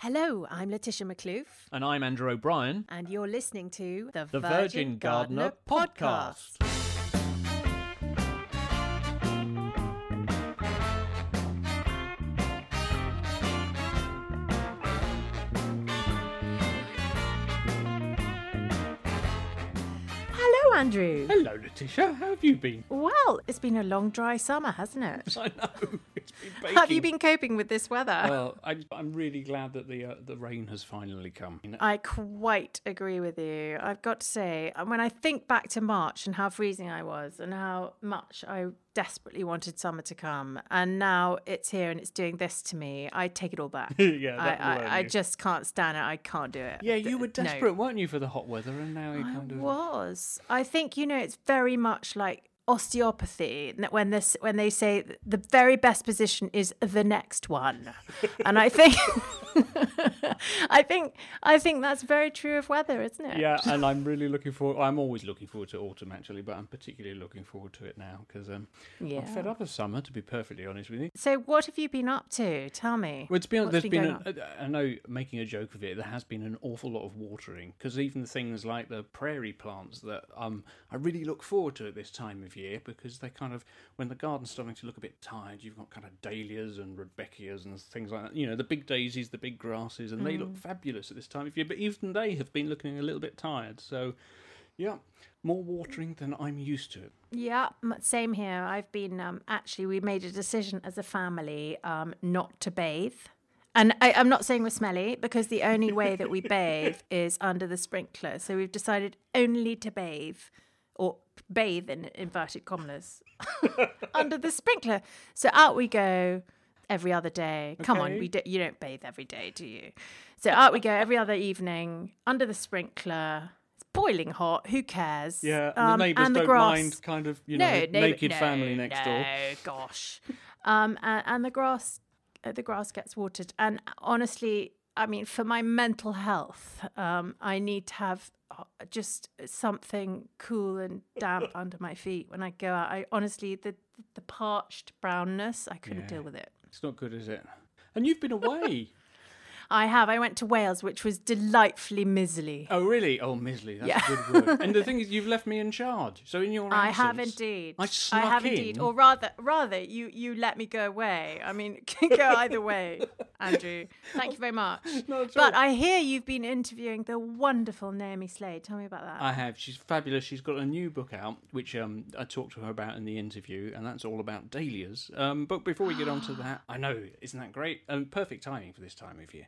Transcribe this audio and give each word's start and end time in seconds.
Hello, 0.00 0.46
I'm 0.48 0.70
Laetitia 0.70 1.04
Maklouf, 1.08 1.46
And 1.72 1.84
I'm 1.84 2.04
Andrew 2.04 2.30
O'Brien, 2.30 2.84
and 2.88 3.08
you're 3.08 3.26
listening 3.26 3.68
to 3.70 4.10
the, 4.12 4.28
the 4.30 4.38
Virgin 4.38 4.96
Gardener 4.98 5.54
podcast. 5.68 6.58
Hello, 6.60 6.67
Andrew. 20.78 21.26
Hello, 21.26 21.56
Laetitia. 21.56 22.12
How 22.12 22.26
have 22.26 22.44
you 22.44 22.54
been? 22.54 22.84
Well, 22.88 23.40
it's 23.48 23.58
been 23.58 23.76
a 23.78 23.82
long, 23.82 24.10
dry 24.10 24.36
summer, 24.36 24.70
hasn't 24.70 25.04
it? 25.04 25.36
I 25.36 25.48
know 25.48 25.98
it's 26.14 26.30
been 26.30 26.52
baking. 26.62 26.76
Have 26.76 26.92
you 26.92 27.02
been 27.02 27.18
coping 27.18 27.56
with 27.56 27.68
this 27.68 27.90
weather? 27.90 28.26
Well, 28.28 28.58
I, 28.62 28.76
I'm 28.92 29.12
really 29.12 29.40
glad 29.40 29.72
that 29.72 29.88
the 29.88 30.04
uh, 30.04 30.14
the 30.24 30.36
rain 30.36 30.68
has 30.68 30.84
finally 30.84 31.30
come. 31.30 31.58
You 31.64 31.70
know, 31.70 31.78
I 31.80 31.96
quite 31.96 32.80
agree 32.86 33.18
with 33.18 33.40
you. 33.40 33.76
I've 33.82 34.02
got 34.02 34.20
to 34.20 34.26
say, 34.26 34.72
when 34.86 35.00
I 35.00 35.08
think 35.08 35.48
back 35.48 35.66
to 35.70 35.80
March 35.80 36.26
and 36.26 36.36
how 36.36 36.48
freezing 36.48 36.88
I 36.88 37.02
was 37.02 37.40
and 37.40 37.52
how 37.52 37.94
much 38.00 38.44
I 38.46 38.66
desperately 38.94 39.44
wanted 39.44 39.78
summer 39.78 40.02
to 40.02 40.14
come, 40.14 40.60
and 40.70 40.98
now 40.98 41.38
it's 41.46 41.70
here 41.70 41.90
and 41.90 42.00
it's 42.00 42.10
doing 42.10 42.36
this 42.36 42.62
to 42.62 42.76
me, 42.76 43.08
I 43.12 43.28
take 43.28 43.52
it 43.52 43.60
all 43.60 43.68
back. 43.68 43.94
Yeah, 43.98 44.36
I, 44.40 44.44
that 44.44 44.58
will 44.60 44.84
own 44.84 44.90
I, 44.90 44.96
I 44.98 45.02
just 45.04 45.38
can't 45.38 45.66
stand 45.66 45.96
it. 45.96 46.00
I 46.02 46.16
can't 46.16 46.52
do 46.52 46.60
it. 46.60 46.80
yeah, 46.82 46.94
you 46.96 47.18
were 47.18 47.26
No. 47.28 47.32
desperate, 47.32 47.74
weren't 47.74 47.98
you, 47.98 48.08
for 48.08 48.18
the 48.18 48.28
hot 48.28 48.48
weather, 48.48 48.72
and 48.72 48.94
now 48.94 49.12
you 49.12 49.20
I 49.20 49.22
kind 49.32 49.52
of. 49.52 49.58
was. 49.58 50.40
I 50.50 50.64
think 50.64 50.96
you 50.96 51.06
know 51.06 51.18
it's 51.18 51.38
very 51.46 51.76
much 51.76 52.16
like 52.16 52.47
osteopathy 52.68 53.74
when 53.90 54.10
this 54.10 54.36
when 54.40 54.56
they 54.56 54.70
say 54.70 55.02
the 55.26 55.38
very 55.50 55.76
best 55.76 56.04
position 56.04 56.50
is 56.52 56.74
the 56.80 57.02
next 57.02 57.48
one, 57.48 57.90
and 58.44 58.58
I 58.58 58.68
think 58.68 58.94
I 60.70 60.82
think 60.82 61.14
I 61.42 61.58
think 61.58 61.82
that's 61.82 62.02
very 62.02 62.30
true 62.30 62.58
of 62.58 62.68
weather, 62.68 63.02
isn't 63.02 63.24
it? 63.24 63.38
Yeah, 63.38 63.58
and 63.66 63.84
I'm 63.84 64.04
really 64.04 64.28
looking 64.28 64.52
forward. 64.52 64.80
I'm 64.80 64.98
always 64.98 65.24
looking 65.24 65.48
forward 65.48 65.70
to 65.70 65.78
autumn, 65.78 66.12
actually, 66.12 66.42
but 66.42 66.56
I'm 66.56 66.66
particularly 66.66 67.18
looking 67.18 67.44
forward 67.44 67.72
to 67.74 67.84
it 67.86 67.96
now 67.98 68.26
because 68.28 68.48
um, 68.48 68.68
Yeah. 69.00 69.20
I'm 69.20 69.26
fed 69.26 69.46
up 69.46 69.60
of 69.60 69.70
summer, 69.70 70.00
to 70.00 70.12
be 70.12 70.20
perfectly 70.22 70.66
honest 70.66 70.90
with 70.90 71.00
you. 71.00 71.10
So 71.14 71.38
what 71.38 71.66
have 71.66 71.78
you 71.78 71.88
been 71.88 72.08
up 72.08 72.28
to? 72.30 72.70
Tell 72.70 72.96
me. 72.96 73.26
Well, 73.30 73.40
to 73.40 73.48
be 73.48 73.58
honest, 73.58 73.72
What's 73.74 73.82
there's 73.82 73.90
been 73.90 74.02
been, 74.22 74.22
going 74.22 74.38
a, 74.38 74.62
I 74.62 74.66
know, 74.68 74.94
making 75.08 75.40
a 75.40 75.44
joke 75.44 75.74
of 75.74 75.82
it, 75.82 75.96
there 75.96 76.06
has 76.06 76.24
been 76.24 76.42
an 76.42 76.58
awful 76.62 76.90
lot 76.90 77.04
of 77.06 77.16
watering 77.16 77.72
because 77.78 77.98
even 77.98 78.26
things 78.26 78.64
like 78.64 78.88
the 78.88 79.02
prairie 79.02 79.52
plants 79.52 80.00
that 80.00 80.24
um 80.36 80.64
I 80.90 80.96
really 80.96 81.24
look 81.24 81.42
forward 81.42 81.74
to 81.76 81.86
it 81.86 81.94
this 81.94 82.10
time 82.10 82.42
of 82.42 82.56
year 82.56 82.80
because 82.82 83.18
they 83.18 83.28
kind 83.28 83.52
of 83.52 83.64
when 83.96 84.08
the 84.08 84.14
garden's 84.14 84.50
starting 84.50 84.74
to 84.76 84.86
look 84.86 84.96
a 84.96 85.00
bit 85.00 85.20
tired, 85.20 85.62
you've 85.62 85.76
got 85.76 85.90
kind 85.90 86.06
of 86.06 86.20
dahlias 86.22 86.78
and 86.78 86.98
rudbeckias 86.98 87.66
and 87.66 87.78
things 87.78 88.10
like 88.10 88.22
that. 88.22 88.36
You 88.36 88.46
know, 88.46 88.56
the 88.56 88.64
big 88.64 88.86
daisies, 88.86 89.28
the 89.28 89.38
big 89.38 89.58
grasses, 89.58 90.12
and 90.12 90.26
they 90.26 90.38
look 90.38 90.56
fabulous 90.56 91.10
at 91.10 91.16
this 91.16 91.28
time 91.28 91.46
of 91.46 91.56
year. 91.56 91.66
But 91.66 91.76
even 91.76 92.14
they 92.14 92.34
have 92.36 92.52
been 92.52 92.68
looking 92.68 92.98
a 92.98 93.02
little 93.02 93.20
bit 93.20 93.36
tired. 93.36 93.80
So, 93.80 94.14
yeah, 94.78 94.96
more 95.42 95.62
watering 95.62 96.14
than 96.18 96.34
I'm 96.40 96.58
used 96.58 96.92
to. 96.92 97.10
Yeah, 97.30 97.68
same 98.00 98.32
here. 98.32 98.62
I've 98.62 98.90
been 98.90 99.20
um, 99.20 99.42
actually. 99.46 99.86
We 99.86 100.00
made 100.00 100.24
a 100.24 100.30
decision 100.30 100.80
as 100.84 100.96
a 100.96 101.02
family 101.02 101.76
um, 101.84 102.14
not 102.22 102.58
to 102.60 102.70
bathe. 102.70 103.12
And 103.74 103.94
I, 104.00 104.12
I'm 104.12 104.28
not 104.28 104.44
saying 104.44 104.62
we're 104.62 104.70
smelly 104.70 105.16
because 105.20 105.48
the 105.48 105.62
only 105.62 105.92
way 105.92 106.16
that 106.16 106.30
we 106.30 106.40
bathe 106.56 106.96
is 107.10 107.36
under 107.40 107.66
the 107.66 107.76
sprinkler. 107.76 108.38
So 108.38 108.56
we've 108.56 108.72
decided 108.72 109.16
only 109.34 109.76
to 109.76 109.90
bathe 109.90 110.38
or 110.98 111.16
bathe 111.50 111.88
in 111.88 112.10
inverted 112.14 112.64
commas 112.66 113.22
under 114.14 114.36
the 114.36 114.50
sprinkler. 114.50 115.00
So 115.34 115.48
out 115.52 115.74
we 115.76 115.88
go 115.88 116.42
every 116.90 117.12
other 117.12 117.30
day. 117.30 117.76
Come 117.82 117.98
on, 118.00 118.18
we 118.18 118.28
do, 118.28 118.40
you 118.44 118.58
don't 118.58 118.78
bathe 118.80 119.00
every 119.04 119.24
day, 119.24 119.52
do 119.54 119.66
you? 119.66 119.92
So 120.36 120.50
out 120.50 120.72
we 120.72 120.80
go 120.80 120.90
every 120.90 121.16
other 121.16 121.34
evening 121.34 122.12
under 122.26 122.44
the 122.46 122.54
sprinkler. 122.54 123.50
It's 123.76 123.84
boiling 123.92 124.30
hot. 124.30 124.66
Who 124.68 124.82
cares? 124.82 125.42
Yeah, 125.44 125.72
and 125.76 125.78
Um, 125.78 125.98
the 125.98 126.06
neighbours 126.06 126.28
don't 126.30 126.46
grass- 126.46 126.78
mind 126.78 127.02
kind 127.02 127.26
of, 127.26 127.40
you 127.46 127.58
know, 127.58 127.64
neighbour- 127.70 127.92
naked 128.00 128.30
no, 128.32 128.36
family 128.36 128.74
next 128.74 129.04
door. 129.04 129.18
No, 129.20 129.26
gosh. 129.64 130.20
Um, 130.64 130.98
and, 131.02 131.22
and 131.26 131.44
the 131.44 131.50
grass, 131.50 132.00
uh, 132.44 132.52
the 132.52 132.62
grass 132.62 132.90
gets 132.92 133.16
watered. 133.16 133.52
And 133.58 133.80
honestly, 133.98 134.72
I 134.98 135.06
mean, 135.06 135.24
for 135.26 135.44
my 135.44 135.62
mental 135.62 136.12
health, 136.12 136.84
um, 136.96 137.36
I 137.40 137.58
need 137.60 137.86
to 137.86 137.94
have 137.94 138.30
uh, 138.50 138.64
just 138.90 139.28
something 139.46 140.28
cool 140.38 140.78
and 140.78 141.02
damp 141.20 141.50
under 141.54 141.76
my 141.80 141.94
feet 141.94 142.26
when 142.28 142.42
I 142.42 142.50
go 142.50 142.68
out. 142.74 142.90
I 142.90 143.06
honestly, 143.12 143.54
the 143.54 143.74
the 144.14 144.20
parched 144.22 144.92
brownness, 145.00 145.68
I 145.70 145.76
couldn't 145.76 146.02
Yeah. 146.02 146.14
deal 146.16 146.22
with 146.22 146.34
it. 146.36 146.50
It's 146.66 146.82
not 146.82 146.96
good, 146.96 147.12
is 147.14 147.28
it? 147.28 147.44
And 147.94 148.06
you've 148.06 148.20
been 148.20 148.32
away. 148.32 148.90
I 149.70 149.86
have. 149.86 150.08
I 150.08 150.18
went 150.18 150.36
to 150.38 150.46
Wales, 150.46 150.82
which 150.82 151.04
was 151.04 151.18
delightfully 151.18 152.04
miserly. 152.04 152.66
Oh, 152.70 152.84
really? 152.84 153.20
Oh, 153.20 153.34
miserly. 153.34 153.78
That's 153.78 153.88
Yeah. 153.88 154.00
a 154.12 154.32
good 154.32 154.46
word. 154.46 154.60
and 154.62 154.74
the 154.74 154.82
thing 154.88 155.00
is, 155.00 155.10
you've 155.10 155.26
left 155.26 155.46
me 155.46 155.58
in 155.58 155.70
charge. 155.70 156.22
So 156.24 156.40
in 156.40 156.52
your 156.52 156.72
absence, 156.72 156.98
I 156.98 157.02
have 157.02 157.18
indeed. 157.18 157.74
I 157.78 157.86
snuck 157.86 158.24
have 158.24 158.44
in. 158.46 158.52
indeed, 158.52 158.78
or 158.78 158.94
rather, 158.94 159.30
rather, 159.38 159.78
you 159.78 160.08
you 160.12 160.34
let 160.34 160.56
me 160.56 160.64
go 160.66 160.86
away. 160.86 161.40
I 161.44 161.52
mean, 161.52 161.82
can 161.86 162.08
go 162.08 162.28
either 162.38 162.60
way, 162.60 163.00
Andrew. 163.40 163.86
Thank 164.14 164.32
you 164.32 164.38
very 164.38 164.52
much. 164.52 164.80
Not 165.06 165.34
But 165.34 165.52
all. 165.54 165.60
I 165.60 165.72
hear 165.74 165.98
you've 165.98 166.24
been 166.24 166.44
interviewing 166.44 167.02
the 167.02 167.18
wonderful 167.18 167.92
Naomi 167.92 168.26
Slade. 168.26 168.64
Tell 168.64 168.78
me 168.78 168.86
about 168.86 169.02
that. 169.04 169.20
I 169.20 169.32
have. 169.32 169.58
She's 169.58 169.76
fabulous. 169.76 170.24
She's 170.24 170.40
got 170.40 170.56
a 170.56 170.64
new 170.64 170.88
book 170.88 171.12
out, 171.12 171.36
which 171.50 171.76
um, 171.76 172.04
I 172.18 172.24
talked 172.24 172.54
to 172.54 172.60
her 172.60 172.70
about 172.70 172.96
in 172.96 173.04
the 173.04 173.18
interview, 173.18 173.72
and 173.76 173.84
that's 173.86 174.04
all 174.06 174.20
about 174.20 174.50
dahlias. 174.50 175.10
Um, 175.14 175.44
but 175.44 175.62
before 175.64 175.86
we 175.86 175.94
get 175.94 176.08
on 176.08 176.22
to 176.22 176.32
that, 176.44 176.62
I 176.70 176.78
know, 176.78 177.02
isn't 177.20 177.38
that 177.38 177.52
great? 177.52 177.82
Um, 177.88 178.06
perfect 178.06 178.42
timing 178.44 178.72
for 178.72 178.80
this 178.80 178.94
time 178.94 179.20
of 179.22 179.34
year. 179.34 179.46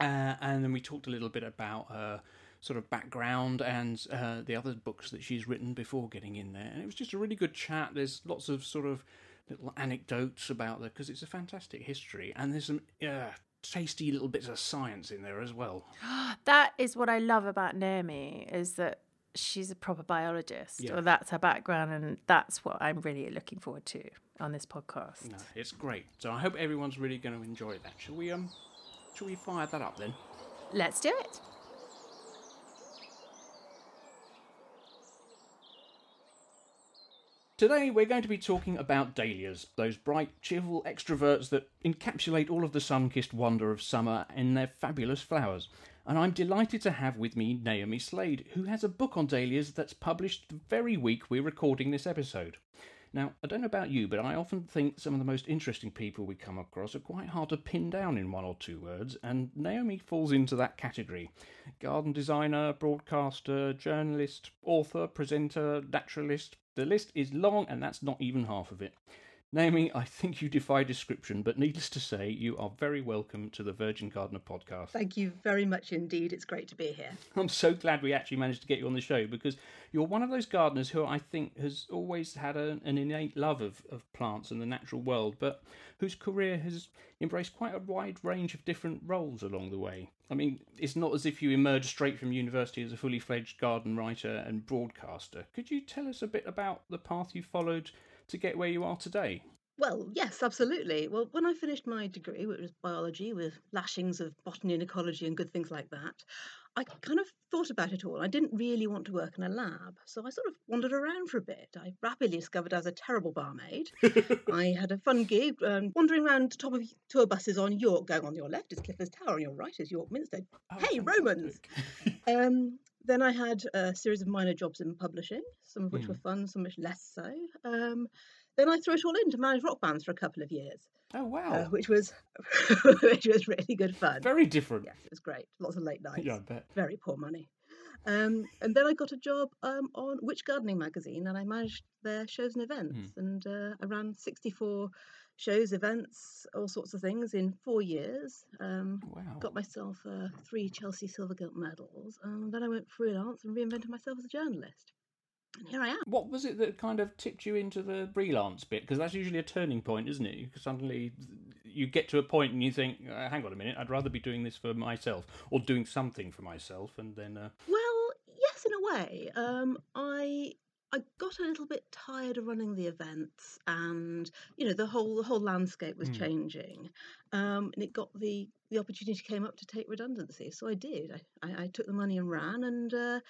Uh, 0.00 0.34
and 0.40 0.62
then 0.62 0.72
we 0.72 0.80
talked 0.80 1.06
a 1.06 1.10
little 1.10 1.28
bit 1.28 1.42
about 1.42 1.86
her 1.90 2.20
sort 2.60 2.76
of 2.76 2.88
background 2.90 3.60
and 3.62 4.04
uh, 4.12 4.42
the 4.44 4.54
other 4.56 4.74
books 4.74 5.10
that 5.10 5.22
she's 5.22 5.46
written 5.48 5.74
before 5.74 6.08
getting 6.08 6.36
in 6.36 6.52
there. 6.52 6.70
And 6.72 6.82
it 6.82 6.86
was 6.86 6.94
just 6.94 7.12
a 7.12 7.18
really 7.18 7.36
good 7.36 7.54
chat. 7.54 7.90
There's 7.94 8.20
lots 8.24 8.48
of 8.48 8.64
sort 8.64 8.86
of 8.86 9.04
little 9.48 9.72
anecdotes 9.76 10.50
about 10.50 10.80
the 10.80 10.88
because 10.88 11.08
it's 11.08 11.22
a 11.22 11.26
fantastic 11.26 11.82
history, 11.82 12.32
and 12.36 12.52
there's 12.52 12.66
some 12.66 12.80
uh, 13.06 13.30
tasty 13.62 14.12
little 14.12 14.28
bits 14.28 14.48
of 14.48 14.58
science 14.58 15.10
in 15.10 15.22
there 15.22 15.40
as 15.40 15.52
well. 15.54 15.84
that 16.44 16.72
is 16.78 16.96
what 16.96 17.08
I 17.08 17.18
love 17.18 17.46
about 17.46 17.74
Naomi 17.76 18.46
is 18.52 18.74
that 18.74 19.00
she's 19.34 19.70
a 19.70 19.76
proper 19.76 20.02
biologist, 20.02 20.80
Yeah. 20.82 20.94
or 20.96 21.00
that's 21.00 21.30
her 21.30 21.38
background, 21.38 21.92
and 21.92 22.18
that's 22.26 22.64
what 22.64 22.76
I'm 22.80 23.00
really 23.00 23.30
looking 23.30 23.58
forward 23.58 23.86
to 23.86 24.02
on 24.40 24.52
this 24.52 24.66
podcast. 24.66 25.30
No, 25.30 25.36
it's 25.54 25.72
great. 25.72 26.06
So 26.18 26.30
I 26.30 26.40
hope 26.40 26.54
everyone's 26.56 26.98
really 26.98 27.18
going 27.18 27.36
to 27.40 27.42
enjoy 27.42 27.78
that. 27.84 27.92
Shall 27.98 28.16
we 28.16 28.30
um, 28.32 28.50
shall 29.18 29.26
we 29.26 29.34
fire 29.34 29.66
that 29.66 29.82
up 29.82 29.98
then? 29.98 30.14
Let's 30.72 31.00
do 31.00 31.08
it. 31.08 31.40
Today 37.56 37.90
we're 37.90 38.06
going 38.06 38.22
to 38.22 38.28
be 38.28 38.38
talking 38.38 38.78
about 38.78 39.16
dahlias, 39.16 39.66
those 39.74 39.96
bright, 39.96 40.40
cheerful 40.40 40.84
extroverts 40.84 41.48
that 41.48 41.68
encapsulate 41.84 42.48
all 42.48 42.62
of 42.62 42.70
the 42.70 42.80
sun-kissed 42.80 43.34
wonder 43.34 43.72
of 43.72 43.82
summer 43.82 44.26
in 44.36 44.54
their 44.54 44.68
fabulous 44.68 45.20
flowers. 45.20 45.68
And 46.06 46.16
I'm 46.16 46.30
delighted 46.30 46.80
to 46.82 46.92
have 46.92 47.16
with 47.16 47.36
me 47.36 47.60
Naomi 47.60 47.98
Slade, 47.98 48.44
who 48.54 48.62
has 48.64 48.84
a 48.84 48.88
book 48.88 49.16
on 49.16 49.26
dahlias 49.26 49.72
that's 49.72 49.92
published 49.92 50.48
the 50.48 50.60
very 50.70 50.96
week 50.96 51.28
we're 51.28 51.42
recording 51.42 51.90
this 51.90 52.06
episode. 52.06 52.58
Now, 53.12 53.32
I 53.42 53.46
don't 53.46 53.60
know 53.60 53.66
about 53.66 53.90
you, 53.90 54.06
but 54.06 54.18
I 54.18 54.34
often 54.34 54.62
think 54.62 55.00
some 55.00 55.14
of 55.14 55.18
the 55.18 55.24
most 55.24 55.48
interesting 55.48 55.90
people 55.90 56.26
we 56.26 56.34
come 56.34 56.58
across 56.58 56.94
are 56.94 57.00
quite 57.00 57.28
hard 57.28 57.48
to 57.48 57.56
pin 57.56 57.88
down 57.90 58.18
in 58.18 58.30
one 58.30 58.44
or 58.44 58.56
two 58.58 58.78
words, 58.78 59.16
and 59.22 59.50
Naomi 59.56 59.98
falls 59.98 60.32
into 60.32 60.56
that 60.56 60.76
category. 60.76 61.30
Garden 61.80 62.12
designer, 62.12 62.72
broadcaster, 62.74 63.72
journalist, 63.72 64.50
author, 64.62 65.06
presenter, 65.06 65.82
naturalist. 65.90 66.56
The 66.74 66.84
list 66.84 67.10
is 67.14 67.32
long, 67.32 67.66
and 67.68 67.82
that's 67.82 68.02
not 68.02 68.20
even 68.20 68.44
half 68.44 68.70
of 68.70 68.82
it. 68.82 68.94
Naomi, 69.50 69.90
I 69.94 70.04
think 70.04 70.42
you 70.42 70.50
defy 70.50 70.84
description, 70.84 71.40
but 71.40 71.58
needless 71.58 71.88
to 71.90 72.00
say, 72.00 72.28
you 72.28 72.58
are 72.58 72.70
very 72.78 73.00
welcome 73.00 73.48
to 73.50 73.62
the 73.62 73.72
Virgin 73.72 74.10
Gardener 74.10 74.40
podcast. 74.40 74.90
Thank 74.90 75.16
you 75.16 75.32
very 75.42 75.64
much 75.64 75.90
indeed. 75.90 76.34
It's 76.34 76.44
great 76.44 76.68
to 76.68 76.74
be 76.74 76.88
here. 76.88 77.12
I'm 77.34 77.48
so 77.48 77.72
glad 77.72 78.02
we 78.02 78.12
actually 78.12 78.36
managed 78.36 78.60
to 78.60 78.68
get 78.68 78.78
you 78.78 78.86
on 78.86 78.92
the 78.92 79.00
show 79.00 79.26
because 79.26 79.56
you're 79.90 80.06
one 80.06 80.22
of 80.22 80.28
those 80.28 80.44
gardeners 80.44 80.90
who 80.90 81.02
I 81.06 81.18
think 81.18 81.58
has 81.58 81.86
always 81.90 82.34
had 82.34 82.58
a, 82.58 82.78
an 82.84 82.98
innate 82.98 83.38
love 83.38 83.62
of, 83.62 83.80
of 83.90 84.12
plants 84.12 84.50
and 84.50 84.60
the 84.60 84.66
natural 84.66 85.00
world, 85.00 85.36
but 85.38 85.62
whose 85.96 86.14
career 86.14 86.58
has 86.58 86.88
embraced 87.22 87.56
quite 87.56 87.74
a 87.74 87.78
wide 87.78 88.18
range 88.22 88.52
of 88.52 88.66
different 88.66 89.00
roles 89.06 89.42
along 89.42 89.70
the 89.70 89.78
way. 89.78 90.10
I 90.30 90.34
mean, 90.34 90.60
it's 90.76 90.94
not 90.94 91.14
as 91.14 91.24
if 91.24 91.40
you 91.40 91.52
emerged 91.52 91.86
straight 91.86 92.18
from 92.18 92.32
university 92.32 92.82
as 92.82 92.92
a 92.92 92.98
fully 92.98 93.18
fledged 93.18 93.58
garden 93.58 93.96
writer 93.96 94.44
and 94.46 94.66
broadcaster. 94.66 95.46
Could 95.54 95.70
you 95.70 95.80
tell 95.80 96.06
us 96.06 96.20
a 96.20 96.26
bit 96.26 96.44
about 96.46 96.82
the 96.90 96.98
path 96.98 97.30
you 97.32 97.42
followed 97.42 97.90
to 98.28 98.38
get 98.38 98.56
where 98.56 98.68
you 98.68 98.84
are 98.84 98.96
today? 98.96 99.42
Well, 99.78 100.08
yes, 100.12 100.42
absolutely. 100.42 101.06
Well, 101.06 101.28
when 101.30 101.46
I 101.46 101.54
finished 101.54 101.86
my 101.86 102.08
degree, 102.08 102.46
which 102.46 102.60
was 102.60 102.72
biology 102.82 103.32
with 103.32 103.60
lashings 103.72 104.20
of 104.20 104.34
botany 104.44 104.74
and 104.74 104.82
ecology 104.82 105.24
and 105.26 105.36
good 105.36 105.52
things 105.52 105.70
like 105.70 105.88
that, 105.90 106.14
I 106.76 106.84
kind 107.00 107.20
of 107.20 107.26
thought 107.50 107.70
about 107.70 107.92
it 107.92 108.04
all. 108.04 108.20
I 108.20 108.26
didn't 108.26 108.52
really 108.52 108.86
want 108.86 109.06
to 109.06 109.12
work 109.12 109.34
in 109.38 109.44
a 109.44 109.48
lab, 109.48 109.98
so 110.04 110.24
I 110.26 110.30
sort 110.30 110.48
of 110.48 110.54
wandered 110.66 110.92
around 110.92 111.28
for 111.28 111.38
a 111.38 111.42
bit. 111.42 111.76
I 111.76 111.92
rapidly 112.02 112.38
discovered 112.38 112.72
I 112.72 112.78
was 112.78 112.86
a 112.86 112.92
terrible 112.92 113.32
barmaid. 113.32 113.90
I 114.52 114.76
had 114.78 114.92
a 114.92 114.98
fun 114.98 115.24
gig 115.24 115.56
um, 115.64 115.92
wandering 115.94 116.26
around 116.26 116.52
the 116.52 116.56
top 116.56 116.74
of 116.74 116.82
tour 117.08 117.26
buses 117.26 117.58
on 117.58 117.78
York, 117.78 118.06
going 118.06 118.24
on 118.24 118.34
your 118.34 118.48
left 118.48 118.72
is 118.72 118.80
Clifford's 118.80 119.10
Tower, 119.10 119.34
on 119.34 119.40
your 119.40 119.54
right 119.54 119.74
is 119.78 119.90
York 119.90 120.10
Minster. 120.10 120.40
Oh, 120.72 120.76
hey, 120.78 121.00
Romans! 121.00 121.58
um, 122.28 122.78
then 123.08 123.22
I 123.22 123.32
had 123.32 123.62
a 123.74 123.94
series 123.94 124.22
of 124.22 124.28
minor 124.28 124.54
jobs 124.54 124.80
in 124.80 124.94
publishing, 124.94 125.42
some 125.64 125.84
of 125.86 125.92
which 125.92 126.04
Mm. 126.04 126.08
were 126.10 126.18
fun, 126.22 126.46
some 126.46 126.62
which 126.62 126.78
less 126.78 127.10
so. 127.14 127.28
Um, 127.64 128.06
then 128.56 128.68
I 128.68 128.78
threw 128.78 128.94
it 128.94 129.04
all 129.04 129.14
in 129.16 129.30
to 129.32 129.38
manage 129.38 129.64
rock 129.64 129.80
bands 129.80 130.04
for 130.04 130.12
a 130.12 130.14
couple 130.22 130.42
of 130.42 130.52
years, 130.52 130.80
Oh 131.14 131.24
wow, 131.24 131.52
uh, 131.54 131.64
which 131.66 131.88
was 131.88 132.12
which 133.02 133.26
was 133.26 133.48
really 133.48 133.74
good 133.76 133.96
fun. 133.96 134.20
very 134.22 134.46
different. 134.46 134.84
Yes, 134.84 134.96
it 135.04 135.10
was 135.10 135.20
great. 135.20 135.46
Lots 135.58 135.76
of 135.76 135.82
late 135.82 136.02
nights. 136.02 136.26
Yeah, 136.26 136.36
I 136.36 136.40
bet. 136.40 136.64
Very 136.74 136.96
poor 136.96 137.16
money. 137.16 137.48
Um, 138.06 138.44
and 138.62 138.74
then 138.74 138.86
I 138.86 138.94
got 138.94 139.12
a 139.12 139.16
job 139.16 139.48
um, 139.62 139.88
on 139.94 140.18
Which 140.22 140.44
Gardening 140.44 140.78
magazine, 140.78 141.26
and 141.26 141.36
I 141.36 141.44
managed 141.44 141.82
their 142.02 142.26
shows 142.28 142.54
and 142.54 142.62
events. 142.62 143.12
And 143.16 143.46
uh, 143.46 143.74
I 143.82 143.86
ran 143.86 144.14
64 144.14 144.88
shows, 145.38 145.72
events, 145.72 146.46
all 146.54 146.66
sorts 146.68 146.94
of 146.94 147.00
things 147.00 147.32
in 147.32 147.52
four 147.64 147.80
years. 147.80 148.44
Um, 148.60 149.00
Wow. 149.14 149.38
got 149.38 149.54
myself 149.54 149.96
uh, 150.04 150.26
three 150.44 150.68
Chelsea 150.68 151.06
Silver 151.06 151.34
Gilt 151.34 151.54
medals. 151.54 152.18
And 152.24 152.52
then 152.52 152.62
I 152.64 152.68
went 152.68 152.90
freelance 152.90 153.44
and 153.44 153.56
reinvented 153.56 153.88
myself 153.88 154.18
as 154.18 154.24
a 154.24 154.28
journalist. 154.28 154.92
And 155.58 155.68
here 155.68 155.80
I 155.80 155.88
am. 155.88 155.98
What 156.06 156.28
was 156.28 156.44
it 156.44 156.58
that 156.58 156.76
kind 156.76 156.98
of 156.98 157.16
tipped 157.16 157.46
you 157.46 157.54
into 157.54 157.82
the 157.82 158.08
freelance 158.12 158.64
bit? 158.64 158.82
Because 158.82 158.98
that's 158.98 159.14
usually 159.14 159.38
a 159.38 159.44
turning 159.44 159.80
point, 159.80 160.08
isn't 160.08 160.26
it? 160.26 160.44
Because 160.44 160.62
suddenly 160.62 161.12
you 161.64 161.86
get 161.86 162.08
to 162.08 162.18
a 162.18 162.22
point 162.22 162.52
and 162.52 162.62
you 162.62 162.72
think, 162.72 162.98
uh, 163.08 163.28
"Hang 163.28 163.46
on 163.46 163.52
a 163.52 163.56
minute, 163.56 163.76
I'd 163.78 163.90
rather 163.90 164.10
be 164.10 164.18
doing 164.18 164.42
this 164.42 164.56
for 164.56 164.74
myself 164.74 165.26
or 165.50 165.60
doing 165.60 165.86
something 165.86 166.32
for 166.32 166.42
myself." 166.42 166.98
And 166.98 167.14
then, 167.14 167.36
uh, 167.36 167.50
Well, 167.68 168.10
yes, 168.40 168.66
in 168.66 168.72
a 168.72 168.94
way. 168.94 169.30
Um, 169.36 169.78
I 169.94 170.54
I 170.98 171.04
got 171.18 171.38
a 171.38 171.42
little 171.42 171.66
bit 171.66 171.90
tired 171.92 172.38
of 172.38 172.46
running 172.46 172.74
the 172.74 172.86
events, 172.86 173.58
and 173.66 174.30
you 174.56 174.66
know 174.66 174.72
the 174.74 174.86
whole 174.86 175.16
the 175.16 175.22
whole 175.24 175.40
landscape 175.40 175.96
was 175.96 176.08
Mm. 176.08 176.28
changing, 176.28 176.90
um, 177.32 177.70
and 177.74 177.82
it 177.84 177.92
got 177.92 178.12
the 178.18 178.50
the 178.70 178.78
opportunity 178.78 179.20
came 179.26 179.44
up 179.44 179.56
to 179.56 179.66
take 179.66 179.88
redundancy, 179.88 180.50
so 180.50 180.68
I 180.68 180.74
did. 180.74 181.12
I, 181.42 181.48
I, 181.48 181.62
I 181.64 181.66
took 181.68 181.86
the 181.86 181.92
money 181.92 182.18
and 182.18 182.28
ran, 182.28 182.64
and 182.64 182.92
uh, 182.92 183.20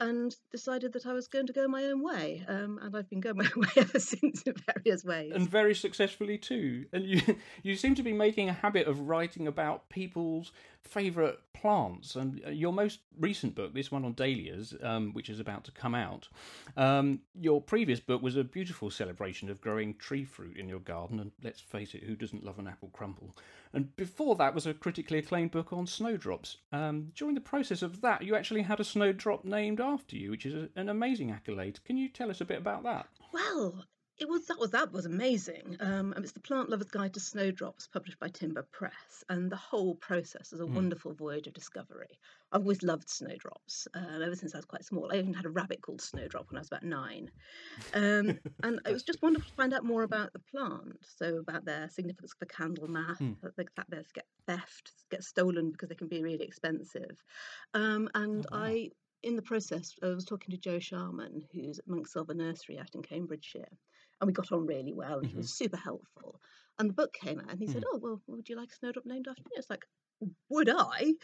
and 0.00 0.34
decided 0.50 0.92
that 0.92 1.06
I 1.06 1.12
was 1.12 1.26
going 1.26 1.46
to 1.46 1.52
go 1.52 1.66
my 1.68 1.84
own 1.84 2.02
way, 2.02 2.44
um, 2.48 2.78
and 2.82 2.96
I've 2.96 3.08
been 3.08 3.20
going 3.20 3.36
my 3.38 3.50
way 3.56 3.68
ever 3.76 3.98
since 3.98 4.42
in 4.42 4.54
various 4.74 5.04
ways. 5.04 5.32
and 5.34 5.48
very 5.48 5.74
successfully 5.74 6.38
too. 6.38 6.86
And 6.92 7.04
you 7.04 7.20
you 7.62 7.76
seem 7.76 7.94
to 7.94 8.02
be 8.02 8.12
making 8.12 8.48
a 8.48 8.52
habit 8.52 8.86
of 8.86 9.00
writing 9.00 9.46
about 9.46 9.88
people's 9.88 10.52
favourite 10.82 11.36
plants. 11.52 12.16
And 12.16 12.40
uh, 12.46 12.50
your 12.50 12.72
most 12.72 13.00
recent 13.18 13.54
book, 13.54 13.74
this 13.74 13.90
one 13.90 14.04
on 14.04 14.14
dahlias, 14.14 14.74
um, 14.82 15.12
which 15.12 15.28
is 15.28 15.40
about 15.40 15.64
to 15.64 15.72
come 15.72 15.94
out, 15.94 16.28
um, 16.76 17.20
your 17.34 17.60
previous 17.60 18.00
book 18.00 18.22
was 18.22 18.36
a 18.36 18.44
beautiful 18.44 18.90
celebration 18.90 19.50
of 19.50 19.60
growing 19.60 19.94
tree 19.94 20.24
fruit 20.24 20.56
in 20.56 20.68
your 20.68 20.80
garden. 20.80 21.20
And 21.20 21.32
let's 21.42 21.60
face 21.60 21.94
it, 21.94 22.04
who 22.04 22.14
doesn't 22.14 22.44
love 22.44 22.58
an 22.58 22.68
apple 22.68 22.90
crumble? 22.92 23.34
And 23.72 23.94
before 23.96 24.36
that 24.36 24.54
was 24.54 24.66
a 24.66 24.74
critically 24.74 25.18
acclaimed 25.18 25.50
book 25.50 25.72
on 25.72 25.86
snowdrops. 25.86 26.58
Um, 26.72 27.12
during 27.14 27.34
the 27.34 27.40
process 27.40 27.82
of 27.82 28.00
that, 28.00 28.22
you 28.22 28.34
actually 28.34 28.62
had 28.62 28.80
a 28.80 28.84
snowdrop 28.84 29.44
named 29.44 29.80
after 29.80 30.16
you, 30.16 30.30
which 30.30 30.46
is 30.46 30.54
a, 30.54 30.68
an 30.80 30.88
amazing 30.88 31.30
accolade. 31.30 31.80
Can 31.84 31.96
you 31.96 32.08
tell 32.08 32.30
us 32.30 32.40
a 32.40 32.44
bit 32.44 32.58
about 32.58 32.82
that? 32.84 33.06
Well, 33.32 33.84
it 34.18 34.28
was 34.28 34.46
that 34.46 34.58
was 34.58 34.70
that 34.70 34.92
was 34.92 35.04
amazing. 35.04 35.76
Um, 35.80 36.12
and 36.14 36.24
it's 36.24 36.32
the 36.32 36.40
Plant 36.40 36.70
Lover's 36.70 36.90
Guide 36.90 37.12
to 37.14 37.20
Snowdrops, 37.20 37.86
published 37.88 38.18
by 38.18 38.28
Timber 38.28 38.62
Press, 38.72 39.22
and 39.28 39.50
the 39.52 39.56
whole 39.56 39.94
process 39.94 40.52
is 40.54 40.60
a 40.60 40.66
Mm. 40.68 40.86
wonderful 40.86 41.14
voyage 41.14 41.46
of 41.46 41.52
discovery. 41.52 42.18
I've 42.50 42.62
always 42.62 42.82
loved 42.82 43.10
snowdrops 43.10 43.86
uh, 43.94 44.20
ever 44.22 44.34
since 44.34 44.54
I 44.54 44.58
was 44.58 44.64
quite 44.64 44.84
small. 44.86 45.12
I 45.12 45.16
even 45.18 45.34
had 45.34 45.44
a 45.44 45.50
rabbit 45.50 45.82
called 45.82 46.00
Snowdrop 46.00 46.50
when 46.50 46.56
I 46.58 46.60
was 46.60 46.68
about 46.68 46.82
nine, 46.82 47.30
um, 47.94 48.40
and 48.62 48.80
it 48.86 48.92
was 48.92 49.04
just 49.04 49.22
wonderful 49.22 49.48
to 49.48 49.54
find 49.54 49.74
out 49.74 49.84
more 49.84 50.02
about 50.04 50.32
the 50.32 50.40
plant. 50.40 50.98
So 51.04 51.38
about 51.38 51.64
their 51.64 51.88
significance 51.90 52.34
for 52.38 52.46
Candlemas, 52.46 53.18
Mm. 53.20 53.36
the 53.42 53.52
fact 53.76 53.90
they 53.90 54.02
get 54.14 54.26
theft, 54.46 54.92
get 55.10 55.24
stolen 55.24 55.72
because 55.72 55.88
they 55.90 55.94
can 55.96 56.08
be 56.08 56.22
really 56.22 56.44
expensive, 56.44 57.22
um, 57.74 58.08
and 58.14 58.44
Oh, 58.44 58.46
wow. 58.50 58.76
I 58.76 58.90
in 59.22 59.36
the 59.36 59.42
process, 59.42 59.94
I 60.02 60.08
was 60.08 60.24
talking 60.24 60.50
to 60.52 60.58
Joe 60.58 60.78
Sharman, 60.78 61.48
who's 61.52 61.78
at 61.80 61.86
Monksilver 61.86 62.36
Nursery 62.36 62.78
out 62.78 62.94
in 62.94 63.02
Cambridgeshire, 63.02 63.78
and 64.20 64.26
we 64.28 64.32
got 64.32 64.52
on 64.52 64.66
really 64.66 64.92
well, 64.92 65.18
and 65.18 65.26
he 65.28 65.36
was 65.36 65.52
super 65.52 65.76
helpful. 65.76 66.40
And 66.78 66.90
the 66.90 66.94
book 66.94 67.12
came 67.12 67.40
out, 67.40 67.50
and 67.50 67.58
he 67.58 67.66
said, 67.66 67.82
Mm-hmm. 67.82 67.96
"Oh, 67.96 67.98
well, 67.98 68.22
would 68.26 68.48
you 68.48 68.56
like 68.56 68.72
snowdrop 68.72 69.06
named 69.06 69.28
after 69.28 69.42
me?" 69.42 69.56
It's 69.56 69.70
like, 69.70 69.86
would 70.48 70.70
I? 70.70 71.14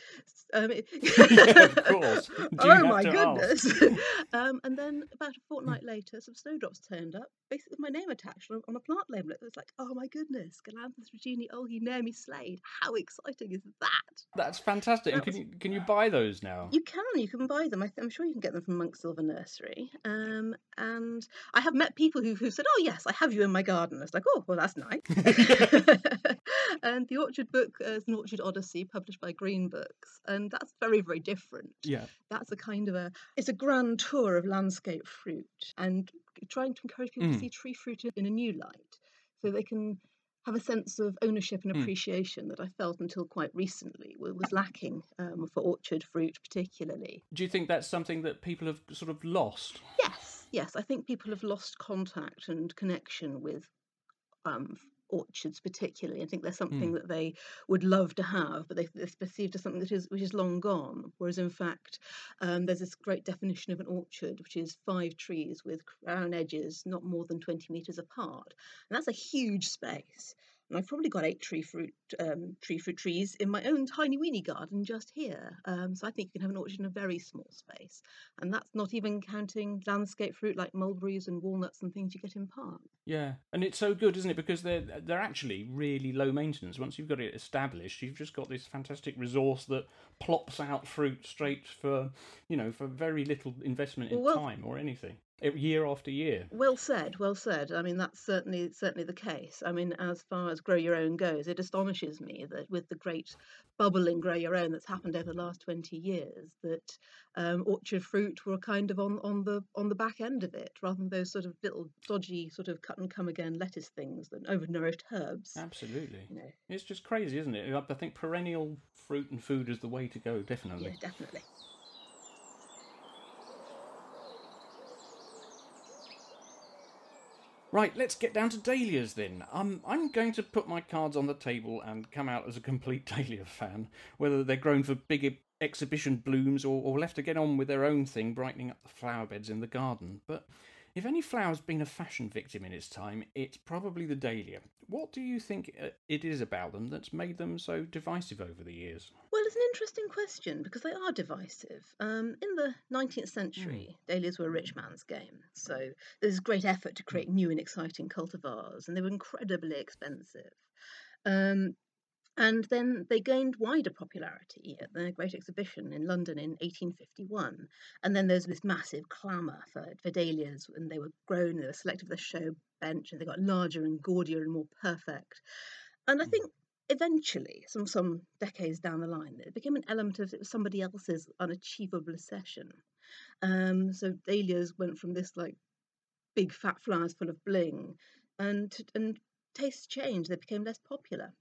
Um, 0.55 0.71
it- 0.71 0.87
of 1.79 1.85
course. 1.85 2.27
Do 2.39 2.47
oh 2.61 2.87
my 2.87 3.03
goodness! 3.03 3.67
um, 4.33 4.61
and 4.65 4.77
then 4.77 5.03
about 5.15 5.31
a 5.31 5.41
fortnight 5.49 5.83
later, 5.83 6.21
some 6.21 6.35
snowdrops 6.35 6.81
turned 6.81 7.15
up, 7.15 7.29
basically 7.51 7.77
with 7.79 7.81
my 7.81 7.99
name 7.99 8.11
attached 8.11 8.51
on, 8.51 8.61
on 8.69 8.77
a 8.77 8.81
plant 8.81 9.07
label. 9.09 9.31
It 9.31 9.39
was 9.41 9.57
like, 9.57 9.73
oh 9.79 9.95
my 9.95 10.07
goodness, 10.09 10.61
Galanthus 10.69 11.09
reginae-olgae 11.15 11.81
Naomi 11.81 12.13
Slade. 12.13 12.61
How 12.83 12.95
exciting 12.95 13.53
is 13.53 13.63
that? 13.81 13.89
That's 14.37 14.59
fantastic. 14.59 15.23
Can 15.23 15.37
you 15.37 15.47
can 15.59 15.73
you 15.73 15.81
buy 15.81 16.09
those 16.11 16.43
now? 16.43 16.69
You 16.73 16.83
can, 16.83 17.03
you 17.15 17.29
can 17.29 17.47
buy 17.47 17.69
them. 17.69 17.83
I 17.83 17.87
th- 17.87 17.99
I'm 18.01 18.11
sure 18.11 18.27
you 18.27 18.33
can 18.33 18.41
get 18.41 18.53
them 18.53 18.63
from 18.63 18.79
Monksilver 18.79 19.25
Nursery. 19.25 19.91
Um, 20.05 20.55
and 20.77 21.27
I 21.55 21.61
have 21.61 21.75
met 21.75 21.97
people 21.97 22.23
who 22.23 22.35
who 22.35 22.51
said, 22.51 22.67
"Oh 22.69 22.83
yes, 22.85 23.05
I 23.07 23.13
have 23.13 23.33
you 23.33 23.43
in 23.43 23.53
my 23.53 23.63
garden." 23.63 24.03
It's 24.03 24.13
like, 24.15 24.25
"Oh, 24.29 24.45
well, 24.47 24.59
that's 24.59 24.77
nice." 24.77 25.01
and 26.83 27.09
the 27.09 27.17
Orchard 27.19 27.51
book 27.51 27.77
is 27.81 28.05
an 28.07 28.15
Orchard 28.15 28.41
Odyssey, 28.43 28.82
published 28.85 29.21
by 29.21 29.33
Green 29.33 29.69
Books, 29.69 30.21
and 30.27 30.51
that's 30.51 30.75
very, 30.81 31.01
very 31.01 31.21
different. 31.21 31.75
yeah. 31.85 32.07
That's 32.31 32.51
a 32.53 32.57
kind 32.57 32.89
of 32.89 32.95
a 32.95 33.13
it's 33.37 33.49
a 33.49 33.53
grand 33.53 33.99
tour 34.01 34.37
of 34.37 34.47
landscape 34.47 35.07
fruit 35.07 35.47
and 35.77 36.11
trying 36.49 36.75
to 36.75 36.81
encourage 36.85 37.13
people 37.13 37.29
Mm. 37.29 37.35
to 37.35 37.39
see 37.41 37.51
tree 37.51 37.75
fruit 37.75 38.05
in 38.17 38.27
a 38.27 38.31
new 38.31 38.53
light, 38.53 38.99
so 39.41 39.51
they 39.51 39.63
can 39.63 40.01
have 40.47 40.57
a 40.57 40.61
sense 40.61 40.99
of 40.99 41.17
ownership 41.23 41.63
and 41.65 41.75
Mm. 41.75 41.81
appreciation 41.83 42.49
that 42.49 42.59
I 42.59 42.67
felt 42.79 43.01
until 43.01 43.25
quite 43.27 43.55
recently 43.55 44.17
was 44.19 44.51
lacking 44.53 45.03
um, 45.19 45.47
for 45.55 45.63
orchard 45.63 46.03
fruit, 46.03 46.39
particularly. 46.43 47.23
Do 47.33 47.43
you 47.45 47.49
think 47.49 47.69
that's 47.69 47.87
something 47.87 48.23
that 48.23 48.41
people 48.43 48.67
have 48.67 48.81
sort 48.93 49.11
of 49.11 49.23
lost? 49.23 49.81
Yes, 50.03 50.49
yes, 50.51 50.75
I 50.75 50.83
think 50.83 51.07
people 51.07 51.31
have 51.31 51.45
lost 51.45 51.79
contact 51.79 52.49
and 52.49 52.75
connection 52.75 53.41
with 53.41 53.69
um, 54.45 54.79
orchards, 55.13 55.61
particularly. 55.61 56.23
I 56.23 56.27
think 56.27 56.43
there's 56.43 56.57
something 56.57 56.93
Mm. 56.93 56.95
that 56.95 57.09
they 57.09 57.35
would 57.69 57.85
love 57.85 58.15
to 58.17 58.23
have, 58.25 58.67
but 58.69 58.77
they, 58.77 58.89
it's 58.95 59.15
perceived 59.15 59.55
as 59.55 59.63
something 59.63 59.81
that 59.81 59.93
is 59.93 60.09
which 60.11 60.23
is 60.23 60.35
long 60.35 60.61
gone. 60.61 61.13
Whereas 61.19 61.39
in 61.39 61.51
fact, 61.51 62.01
um, 62.41 62.67
there's 62.67 62.81
this 62.81 62.95
great 62.95 63.25
definition 63.25 63.73
of 63.73 63.81
an 63.81 63.87
orchard, 63.87 64.41
which 64.41 64.57
is 64.57 64.79
five 64.87 65.17
trees 65.17 65.65
with 65.65 65.85
crown 65.85 66.35
edges 66.35 66.83
not 66.87 67.05
more 67.05 67.25
than 67.27 67.41
20 67.41 67.73
meters 67.73 67.99
apart, 67.99 68.55
and 68.91 68.97
that's 68.97 69.09
a 69.09 69.13
huge 69.13 69.69
space. 69.69 70.35
And 70.73 70.79
I've 70.79 70.87
probably 70.87 71.11
got 71.11 71.27
eight 71.27 71.43
tree 71.43 71.61
fruit 71.61 71.93
um, 72.19 72.57
tree 72.63 72.79
fruit 72.79 72.97
trees 72.97 73.35
in 73.35 73.51
my 73.51 73.63
own 73.65 73.85
tiny 73.85 74.17
weeny 74.17 74.41
garden 74.41 74.83
just 74.85 75.13
here. 75.15 75.59
Um, 75.67 75.95
so 75.95 76.07
I 76.07 76.11
think 76.11 76.31
you 76.33 76.41
can 76.41 76.41
have 76.41 76.51
an 76.51 76.57
orchard 76.57 76.81
in 76.81 76.87
a 76.87 76.89
very 76.89 77.19
small 77.19 77.47
space, 77.51 78.01
and 78.41 78.55
that's 78.55 78.75
not 78.75 78.95
even 78.95 79.21
counting 79.21 79.83
landscape 79.87 80.35
fruit 80.35 80.57
like 80.57 80.73
mulberries 80.73 81.29
and 81.29 81.43
walnuts 81.43 81.83
and 81.83 81.93
things 81.93 82.15
you 82.15 82.23
get 82.23 82.37
in 82.37 82.47
parks. 82.47 82.89
Yeah, 83.05 83.35
and 83.53 83.63
it's 83.63 83.77
so 83.77 83.95
good, 83.95 84.17
isn't 84.17 84.31
it? 84.31 84.37
Because 84.37 84.63
they're 84.63 84.81
they're 84.81 85.21
actually 85.21 85.69
really 85.71 86.11
low 86.11 86.33
maintenance. 86.33 86.79
Once 86.79 86.99
you've 86.99 87.09
got 87.09 87.21
it 87.21 87.35
established, 87.35 88.01
you've 88.01 88.17
just 88.17 88.33
got 88.35 88.49
this 88.49 88.67
fantastic 88.67 89.15
resource 89.19 89.67
that 89.67 89.85
plops 90.21 90.59
out 90.59 90.87
fruit 90.87 91.27
straight 91.27 91.67
for 91.67 92.13
you 92.49 92.57
know 92.57 92.73
for 92.73 92.87
very 92.87 93.27
little 93.27 93.55
investment 93.63 94.11
in 94.11 94.23
Well- 94.23 94.37
time 94.37 94.63
or 94.65 94.79
anything, 94.79 95.19
year 95.43 95.87
after 95.87 96.11
year. 96.11 96.51
Well 96.51 96.77
said, 96.77 97.17
well 97.17 97.35
said. 97.35 97.73
I 97.73 97.83
mean, 97.83 97.97
that's 97.97 98.21
certainly 98.21 98.71
certainly 98.73 99.03
the 99.03 99.13
case. 99.13 99.61
I 99.67 99.73
mean, 99.73 99.93
as 99.95 100.23
far 100.23 100.51
as 100.51 100.61
grow 100.61 100.77
your 100.77 100.95
own 100.95 101.17
goes, 101.17 101.49
it 101.49 101.59
astonishes 101.59 102.21
me 102.21 102.47
that 102.49 102.71
with 102.71 102.89
the 102.89 102.95
great 102.95 103.35
bubble 103.77 104.07
in 104.07 104.21
grow 104.21 104.35
your 104.35 104.55
own 104.55 104.71
that's 104.71 104.87
happened 104.87 105.17
over 105.17 105.33
the 105.33 105.35
last 105.43 105.63
twenty 105.63 105.97
years, 105.97 106.53
that 106.63 106.97
um, 107.35 107.65
orchard 107.67 108.05
fruit 108.05 108.47
were 108.47 108.59
kind 108.59 108.93
of 108.93 109.01
on, 109.01 109.19
on 109.25 109.43
the 109.43 109.63
on 109.75 109.89
the 109.89 109.97
back 109.97 110.21
end 110.21 110.45
of 110.45 110.55
it, 110.55 110.71
rather 110.81 110.99
than 110.99 111.09
those 111.09 111.33
sort 111.33 111.45
of 111.47 111.57
little 111.65 111.91
dodgy 112.07 112.49
sort 112.51 112.69
of 112.69 112.81
cut 112.83 112.99
and 112.99 113.11
come 113.11 113.27
again 113.27 113.55
lettuce 113.55 113.89
things 113.89 114.29
that 114.29 114.45
overnourished 114.45 115.03
herbs. 115.11 115.65
Absolutely, 115.65 116.29
You 116.29 116.37
know, 116.37 116.53
it's 116.69 116.85
just 116.85 117.05
crazy, 117.05 117.39
isn't 117.39 117.55
it? 117.55 117.75
I 117.75 117.95
think 117.95 118.15
perennial 118.15 118.77
fruit 118.93 119.31
and 119.31 119.43
food 119.43 119.71
is 119.71 119.81
the 119.81 119.89
way 119.89 120.07
to 120.09 120.19
go, 120.19 120.43
definitely. 120.43 120.91
yeah, 120.91 120.97
definitely. 121.01 121.47
Right, 127.73 127.97
let's 127.97 128.15
get 128.15 128.35
down 128.35 128.51
to 128.51 128.59
dahlias 128.59 129.15
then. 129.15 129.45
Um, 129.51 129.81
I'm 129.87 130.13
going 130.13 130.33
to 130.33 130.43
put 130.43 130.69
my 130.69 130.83
cards 130.83 131.17
on 131.17 131.27
the 131.27 131.33
table 131.33 131.81
and 131.81 132.11
come 132.11 132.29
out 132.29 132.47
as 132.47 132.59
a 132.59 132.61
complete 132.61 133.07
dahlia 133.17 133.47
fan, 133.47 133.89
whether 134.19 134.45
they're 134.45 134.57
grown 134.57 134.83
for 134.83 134.95
big 134.95 135.39
exhibition 135.59 136.17
blooms 136.17 136.67
or, 136.67 136.83
or 136.83 136.99
left 136.99 137.17
to 137.17 137.23
get 137.23 137.39
on 137.39 137.57
with 137.57 137.69
their 137.69 137.87
own 137.87 138.05
thing, 138.05 138.35
brightening 138.35 138.71
up 138.71 138.83
the 138.83 138.91
flower 138.91 139.25
beds 139.25 139.49
in 139.49 139.61
the 139.61 139.67
garden. 139.67 140.21
But 140.27 140.47
If 140.95 141.07
any 141.07 141.23
flower's 141.23 141.61
been 141.61 141.81
a 141.81 141.87
fashion 141.87 142.29
victim 142.29 142.67
in 142.67 142.73
its 142.73 142.89
time, 142.89 143.25
it's 143.35 143.57
probably 143.57 144.05
the 144.05 144.15
dahlia. 144.15 144.61
What 144.89 145.11
do 145.13 145.23
you 145.23 145.41
think 145.41 145.75
uh, 145.83 145.89
it 146.09 146.23
is 146.23 146.43
about 146.43 146.73
them 146.73 146.89
that's 146.89 147.15
made 147.15 147.39
them 147.39 147.59
so 147.59 147.85
divisive 147.85 148.43
over 148.43 148.63
the 148.63 148.75
years? 148.75 149.11
Well, 149.33 149.43
it's 149.47 149.57
an 149.57 149.63
interesting 149.73 150.09
question 150.11 150.63
because 150.63 150.83
they 150.83 150.93
are 150.93 151.13
divisive. 151.13 151.83
Um, 151.99 152.37
in 152.43 152.57
the 152.57 152.75
19th 152.93 153.31
century, 153.31 153.89
mm. 153.91 154.07
dahlias 154.07 154.39
were 154.39 154.49
a 154.49 154.51
rich 154.51 154.77
man's 154.77 155.03
game. 155.03 155.41
So 155.55 155.93
there's 156.21 156.41
great 156.41 156.67
effort 156.67 156.97
to 156.97 157.05
create 157.05 157.31
new 157.31 157.51
and 157.51 157.59
exciting 157.59 158.11
cultivars, 158.11 158.89
and 158.89 158.97
they 158.97 159.01
were 159.01 159.09
incredibly 159.09 159.77
expensive. 159.77 160.53
Um, 161.25 161.75
and 162.37 162.65
then 162.65 163.07
they 163.11 163.21
gained 163.21 163.57
wider 163.57 163.91
popularity 163.91 164.77
at 164.81 164.93
the 164.95 165.13
Great 165.13 165.35
Exhibition 165.35 165.93
in 165.93 166.07
London 166.07 166.39
in 166.39 166.51
1851. 166.53 167.69
And 168.03 168.17
then 168.17 168.27
there 168.27 168.37
was 168.37 168.47
this 168.47 168.65
massive 168.65 169.09
clamour 169.11 169.63
for, 169.73 169.93
for 170.03 170.11
dahlias, 170.11 170.71
and 170.75 170.91
they 170.91 170.99
were 170.99 171.13
grown, 171.27 171.57
they 171.57 171.67
were 171.67 171.75
selected 171.75 172.09
for 172.09 172.15
the 172.15 172.21
show 172.21 172.57
bench, 172.81 173.13
and 173.13 173.21
they 173.21 173.27
got 173.27 173.39
larger 173.39 173.85
and 173.85 174.01
gaudier 174.03 174.41
and 174.41 174.51
more 174.51 174.67
perfect. 174.81 175.43
And 176.09 176.23
I 176.23 176.25
think 176.25 176.51
eventually, 176.89 177.65
some 177.69 177.87
some 177.87 178.23
decades 178.41 178.81
down 178.81 179.01
the 179.01 179.07
line, 179.07 179.39
it 179.39 179.55
became 179.55 179.77
an 179.77 179.85
element 179.89 180.19
of 180.19 180.35
somebody 180.43 180.81
else's 180.81 181.29
unachievable 181.39 182.15
obsession. 182.15 182.73
Um, 183.43 183.93
so 183.93 184.13
dahlias 184.27 184.73
went 184.79 184.99
from 184.99 185.13
this 185.13 185.37
like 185.37 185.57
big 186.35 186.53
fat 186.53 186.83
flowers 186.83 187.13
full 187.13 187.29
of 187.29 187.45
bling, 187.45 187.99
and 188.39 188.75
and 188.95 189.21
tastes 189.55 189.87
changed. 189.87 190.31
They 190.31 190.37
became 190.37 190.65
less 190.65 190.79
popular. 190.79 191.35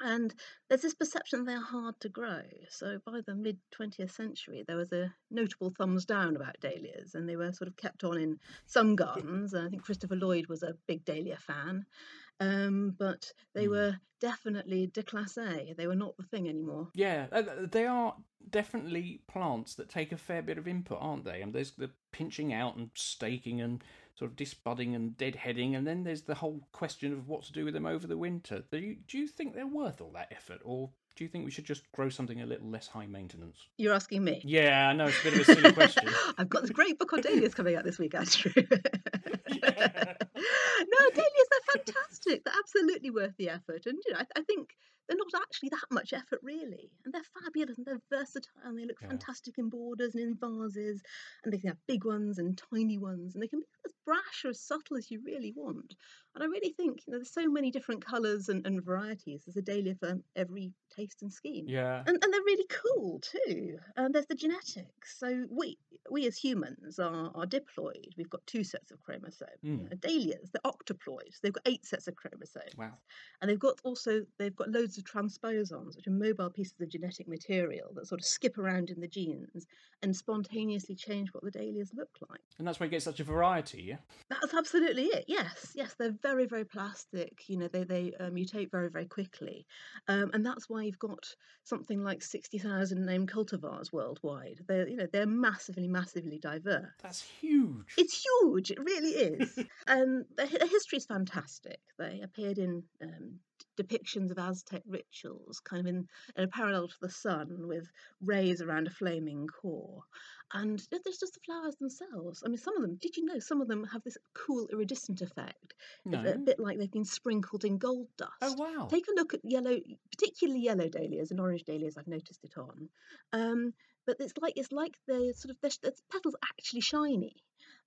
And 0.00 0.34
there's 0.68 0.82
this 0.82 0.94
perception 0.94 1.44
they're 1.44 1.60
hard 1.60 1.98
to 2.00 2.08
grow. 2.08 2.42
So 2.68 2.98
by 3.06 3.20
the 3.26 3.34
mid 3.34 3.58
20th 3.78 4.10
century, 4.10 4.64
there 4.66 4.76
was 4.76 4.92
a 4.92 5.14
notable 5.30 5.70
thumbs 5.70 6.04
down 6.04 6.36
about 6.36 6.60
dahlias, 6.60 7.14
and 7.14 7.28
they 7.28 7.36
were 7.36 7.52
sort 7.52 7.68
of 7.68 7.76
kept 7.76 8.04
on 8.04 8.18
in 8.18 8.38
some 8.66 8.94
gardens. 8.94 9.54
And 9.54 9.66
I 9.66 9.70
think 9.70 9.82
Christopher 9.82 10.16
Lloyd 10.16 10.48
was 10.48 10.62
a 10.62 10.76
big 10.86 11.04
dahlia 11.04 11.38
fan, 11.38 11.86
um, 12.40 12.94
but 12.98 13.32
they 13.54 13.66
mm. 13.66 13.70
were 13.70 13.96
definitely 14.20 14.88
déclassé. 14.88 15.76
They 15.76 15.86
were 15.86 15.94
not 15.94 16.16
the 16.16 16.24
thing 16.24 16.48
anymore. 16.48 16.88
Yeah, 16.94 17.26
uh, 17.32 17.42
they 17.70 17.86
are 17.86 18.14
definitely 18.48 19.20
plants 19.28 19.74
that 19.74 19.88
take 19.88 20.12
a 20.12 20.16
fair 20.16 20.42
bit 20.42 20.58
of 20.58 20.68
input, 20.68 20.98
aren't 21.00 21.24
they? 21.24 21.42
And 21.42 21.52
there's 21.52 21.72
the 21.72 21.90
pinching 22.12 22.52
out 22.52 22.76
and 22.76 22.90
staking 22.94 23.60
and 23.60 23.82
sort 24.18 24.30
of 24.30 24.36
disbudding 24.36 24.94
and 24.94 25.16
deadheading, 25.16 25.76
and 25.76 25.86
then 25.86 26.04
there's 26.04 26.22
the 26.22 26.34
whole 26.34 26.66
question 26.72 27.12
of 27.12 27.28
what 27.28 27.44
to 27.44 27.52
do 27.52 27.64
with 27.64 27.74
them 27.74 27.86
over 27.86 28.06
the 28.06 28.16
winter. 28.16 28.62
Do 28.70 28.78
you, 28.78 28.96
do 29.06 29.18
you 29.18 29.26
think 29.26 29.54
they're 29.54 29.66
worth 29.66 30.00
all 30.00 30.12
that 30.14 30.32
effort, 30.32 30.60
or 30.64 30.90
do 31.16 31.24
you 31.24 31.28
think 31.28 31.44
we 31.44 31.50
should 31.50 31.64
just 31.64 31.90
grow 31.92 32.08
something 32.08 32.42
a 32.42 32.46
little 32.46 32.68
less 32.68 32.86
high 32.86 33.06
maintenance? 33.06 33.68
You're 33.78 33.94
asking 33.94 34.24
me? 34.24 34.42
Yeah, 34.44 34.88
I 34.88 34.92
know 34.92 35.06
it's 35.06 35.20
a 35.20 35.24
bit 35.24 35.34
of 35.34 35.40
a 35.40 35.44
silly 35.44 35.72
question. 35.72 36.08
I've 36.38 36.50
got 36.50 36.62
this 36.62 36.70
great 36.70 36.98
book 36.98 37.12
on 37.14 37.22
dahlias 37.22 37.54
coming 37.54 37.74
out 37.74 37.84
this 37.84 37.98
week, 37.98 38.14
Andrew. 38.14 38.52
yeah. 38.54 38.66
no, 40.86 41.10
dahlias, 41.10 41.48
they're 41.50 41.74
fantastic. 41.74 42.44
They're 42.44 42.54
absolutely 42.58 43.10
worth 43.10 43.34
the 43.38 43.48
effort. 43.48 43.86
And, 43.86 43.98
you 44.06 44.12
know, 44.12 44.20
I, 44.20 44.26
I 44.36 44.42
think 44.42 44.76
they're 45.08 45.16
not 45.16 45.42
actually 45.42 45.68
that 45.68 45.84
much 45.90 46.12
effort 46.12 46.40
really 46.42 46.90
and 47.04 47.14
they're 47.14 47.22
fabulous 47.42 47.76
and 47.78 47.86
they're 47.86 48.00
versatile 48.10 48.50
and 48.64 48.78
they 48.78 48.84
look 48.84 48.96
yeah. 49.02 49.08
fantastic 49.08 49.58
in 49.58 49.68
borders 49.68 50.14
and 50.14 50.22
in 50.22 50.34
vases 50.34 51.02
and 51.44 51.52
they 51.52 51.58
can 51.58 51.68
have 51.68 51.86
big 51.86 52.04
ones 52.04 52.38
and 52.38 52.60
tiny 52.72 52.98
ones 52.98 53.34
and 53.34 53.42
they 53.42 53.48
can 53.48 53.60
be 53.60 53.66
as 53.84 53.92
brash 54.04 54.44
or 54.44 54.50
as 54.50 54.60
subtle 54.60 54.96
as 54.96 55.10
you 55.10 55.20
really 55.24 55.52
want 55.56 55.94
and 56.34 56.42
i 56.42 56.46
really 56.46 56.74
think 56.76 57.02
you 57.06 57.12
know 57.12 57.18
there's 57.18 57.32
so 57.32 57.48
many 57.48 57.70
different 57.70 58.04
colors 58.04 58.48
and, 58.48 58.66
and 58.66 58.84
varieties 58.84 59.42
there's 59.46 59.56
a 59.56 59.62
dahlia 59.62 59.94
for 59.94 60.18
every 60.34 60.72
taste 60.96 61.22
and 61.22 61.32
scheme 61.32 61.64
yeah 61.68 62.02
and, 62.06 62.18
and 62.22 62.32
they're 62.32 62.40
really 62.42 62.66
cool 62.68 63.20
too 63.20 63.78
and 63.96 64.14
there's 64.14 64.26
the 64.26 64.34
genetics 64.34 65.18
so 65.18 65.44
we 65.50 65.78
we 66.10 66.26
as 66.26 66.36
humans 66.36 66.98
are, 66.98 67.30
are 67.34 67.46
diploid 67.46 68.16
we've 68.16 68.30
got 68.30 68.46
two 68.46 68.64
sets 68.64 68.90
of 68.90 69.02
chromosomes 69.02 69.50
mm. 69.64 70.00
dahlias 70.00 70.50
they're 70.52 70.72
octoploids 70.72 71.40
they've 71.42 71.52
got 71.52 71.66
eight 71.66 71.84
sets 71.84 72.06
of 72.08 72.14
chromosomes 72.16 72.76
wow 72.76 72.92
and 73.40 73.50
they've 73.50 73.58
got 73.58 73.80
also 73.84 74.22
they've 74.38 74.56
got 74.56 74.70
loads 74.70 74.98
of 74.98 75.04
transposons, 75.04 75.96
which 75.96 76.06
are 76.06 76.10
mobile 76.10 76.50
pieces 76.50 76.80
of 76.80 76.88
genetic 76.88 77.28
material 77.28 77.90
that 77.94 78.06
sort 78.06 78.20
of 78.20 78.26
skip 78.26 78.58
around 78.58 78.90
in 78.90 79.00
the 79.00 79.08
genes 79.08 79.66
and 80.02 80.14
spontaneously 80.14 80.94
change 80.94 81.32
what 81.32 81.44
the 81.44 81.50
dahlias 81.50 81.92
look 81.94 82.10
like. 82.28 82.40
And 82.58 82.66
that's 82.66 82.80
why 82.80 82.86
you 82.86 82.90
get 82.90 83.02
such 83.02 83.20
a 83.20 83.24
variety, 83.24 83.82
yeah? 83.82 83.96
That's 84.28 84.54
absolutely 84.54 85.04
it. 85.04 85.24
Yes, 85.28 85.72
yes, 85.74 85.94
they're 85.98 86.16
very, 86.22 86.46
very 86.46 86.64
plastic. 86.64 87.48
You 87.48 87.58
know, 87.58 87.68
they 87.68 87.84
they 87.84 88.12
uh, 88.18 88.30
mutate 88.30 88.70
very, 88.70 88.88
very 88.88 89.06
quickly, 89.06 89.66
um, 90.08 90.30
and 90.32 90.44
that's 90.44 90.68
why 90.68 90.85
you've 90.86 90.98
got 90.98 91.34
something 91.64 92.02
like 92.02 92.22
sixty 92.22 92.58
thousand 92.58 93.04
named 93.04 93.30
cultivars 93.30 93.92
worldwide. 93.92 94.60
They're 94.66 94.88
you 94.88 94.96
know 94.96 95.06
they're 95.12 95.26
massively, 95.26 95.88
massively 95.88 96.38
diverse. 96.38 96.86
That's 97.02 97.22
huge. 97.22 97.94
It's 97.98 98.24
huge. 98.24 98.70
It 98.70 98.78
really 98.78 99.10
is. 99.10 99.58
and 99.86 100.24
the, 100.36 100.46
the 100.46 100.66
history 100.66 100.98
is 100.98 101.06
fantastic. 101.06 101.80
They 101.98 102.20
appeared 102.22 102.58
in 102.58 102.84
um, 103.02 103.40
depictions 103.80 104.30
of 104.30 104.38
Aztec 104.38 104.82
rituals, 104.86 105.60
kind 105.60 105.80
of 105.80 105.86
in, 105.86 106.06
in 106.36 106.44
a 106.44 106.48
parallel 106.48 106.88
to 106.88 106.94
the 107.00 107.10
sun, 107.10 107.66
with 107.66 107.88
rays 108.20 108.60
around 108.60 108.86
a 108.86 108.90
flaming 108.90 109.46
core. 109.46 110.02
And 110.52 110.80
there's 110.90 111.18
just 111.18 111.34
the 111.34 111.40
flowers 111.44 111.76
themselves. 111.76 112.42
I 112.44 112.48
mean, 112.48 112.58
some 112.58 112.76
of 112.76 112.82
them, 112.82 112.96
did 113.00 113.16
you 113.16 113.24
know, 113.24 113.40
some 113.40 113.60
of 113.60 113.68
them 113.68 113.84
have 113.92 114.02
this 114.04 114.16
cool 114.34 114.68
iridescent 114.72 115.20
effect, 115.20 115.74
no. 116.04 116.20
a, 116.24 116.38
bit 116.38 116.60
like 116.60 116.78
they've 116.78 116.90
been 116.90 117.04
sprinkled 117.04 117.64
in 117.64 117.78
gold 117.78 118.08
dust. 118.16 118.32
Oh, 118.42 118.54
wow. 118.56 118.88
Take 118.88 119.08
a 119.08 119.14
look 119.14 119.34
at 119.34 119.40
yellow, 119.42 119.76
particularly 120.10 120.60
yellow 120.60 120.88
dahlias 120.88 121.30
and 121.30 121.40
orange 121.40 121.64
dahlias, 121.64 121.96
I've 121.98 122.06
noticed 122.06 122.44
it 122.44 122.56
on. 122.56 122.88
Um, 123.32 123.74
but 124.06 124.16
it's 124.20 124.34
like 124.40 124.52
it's 124.56 124.70
like 124.70 124.94
the 125.08 125.34
sort 125.36 125.50
of 125.50 125.60
the 125.60 125.92
petals 126.12 126.36
actually 126.44 126.80
shiny. 126.80 127.34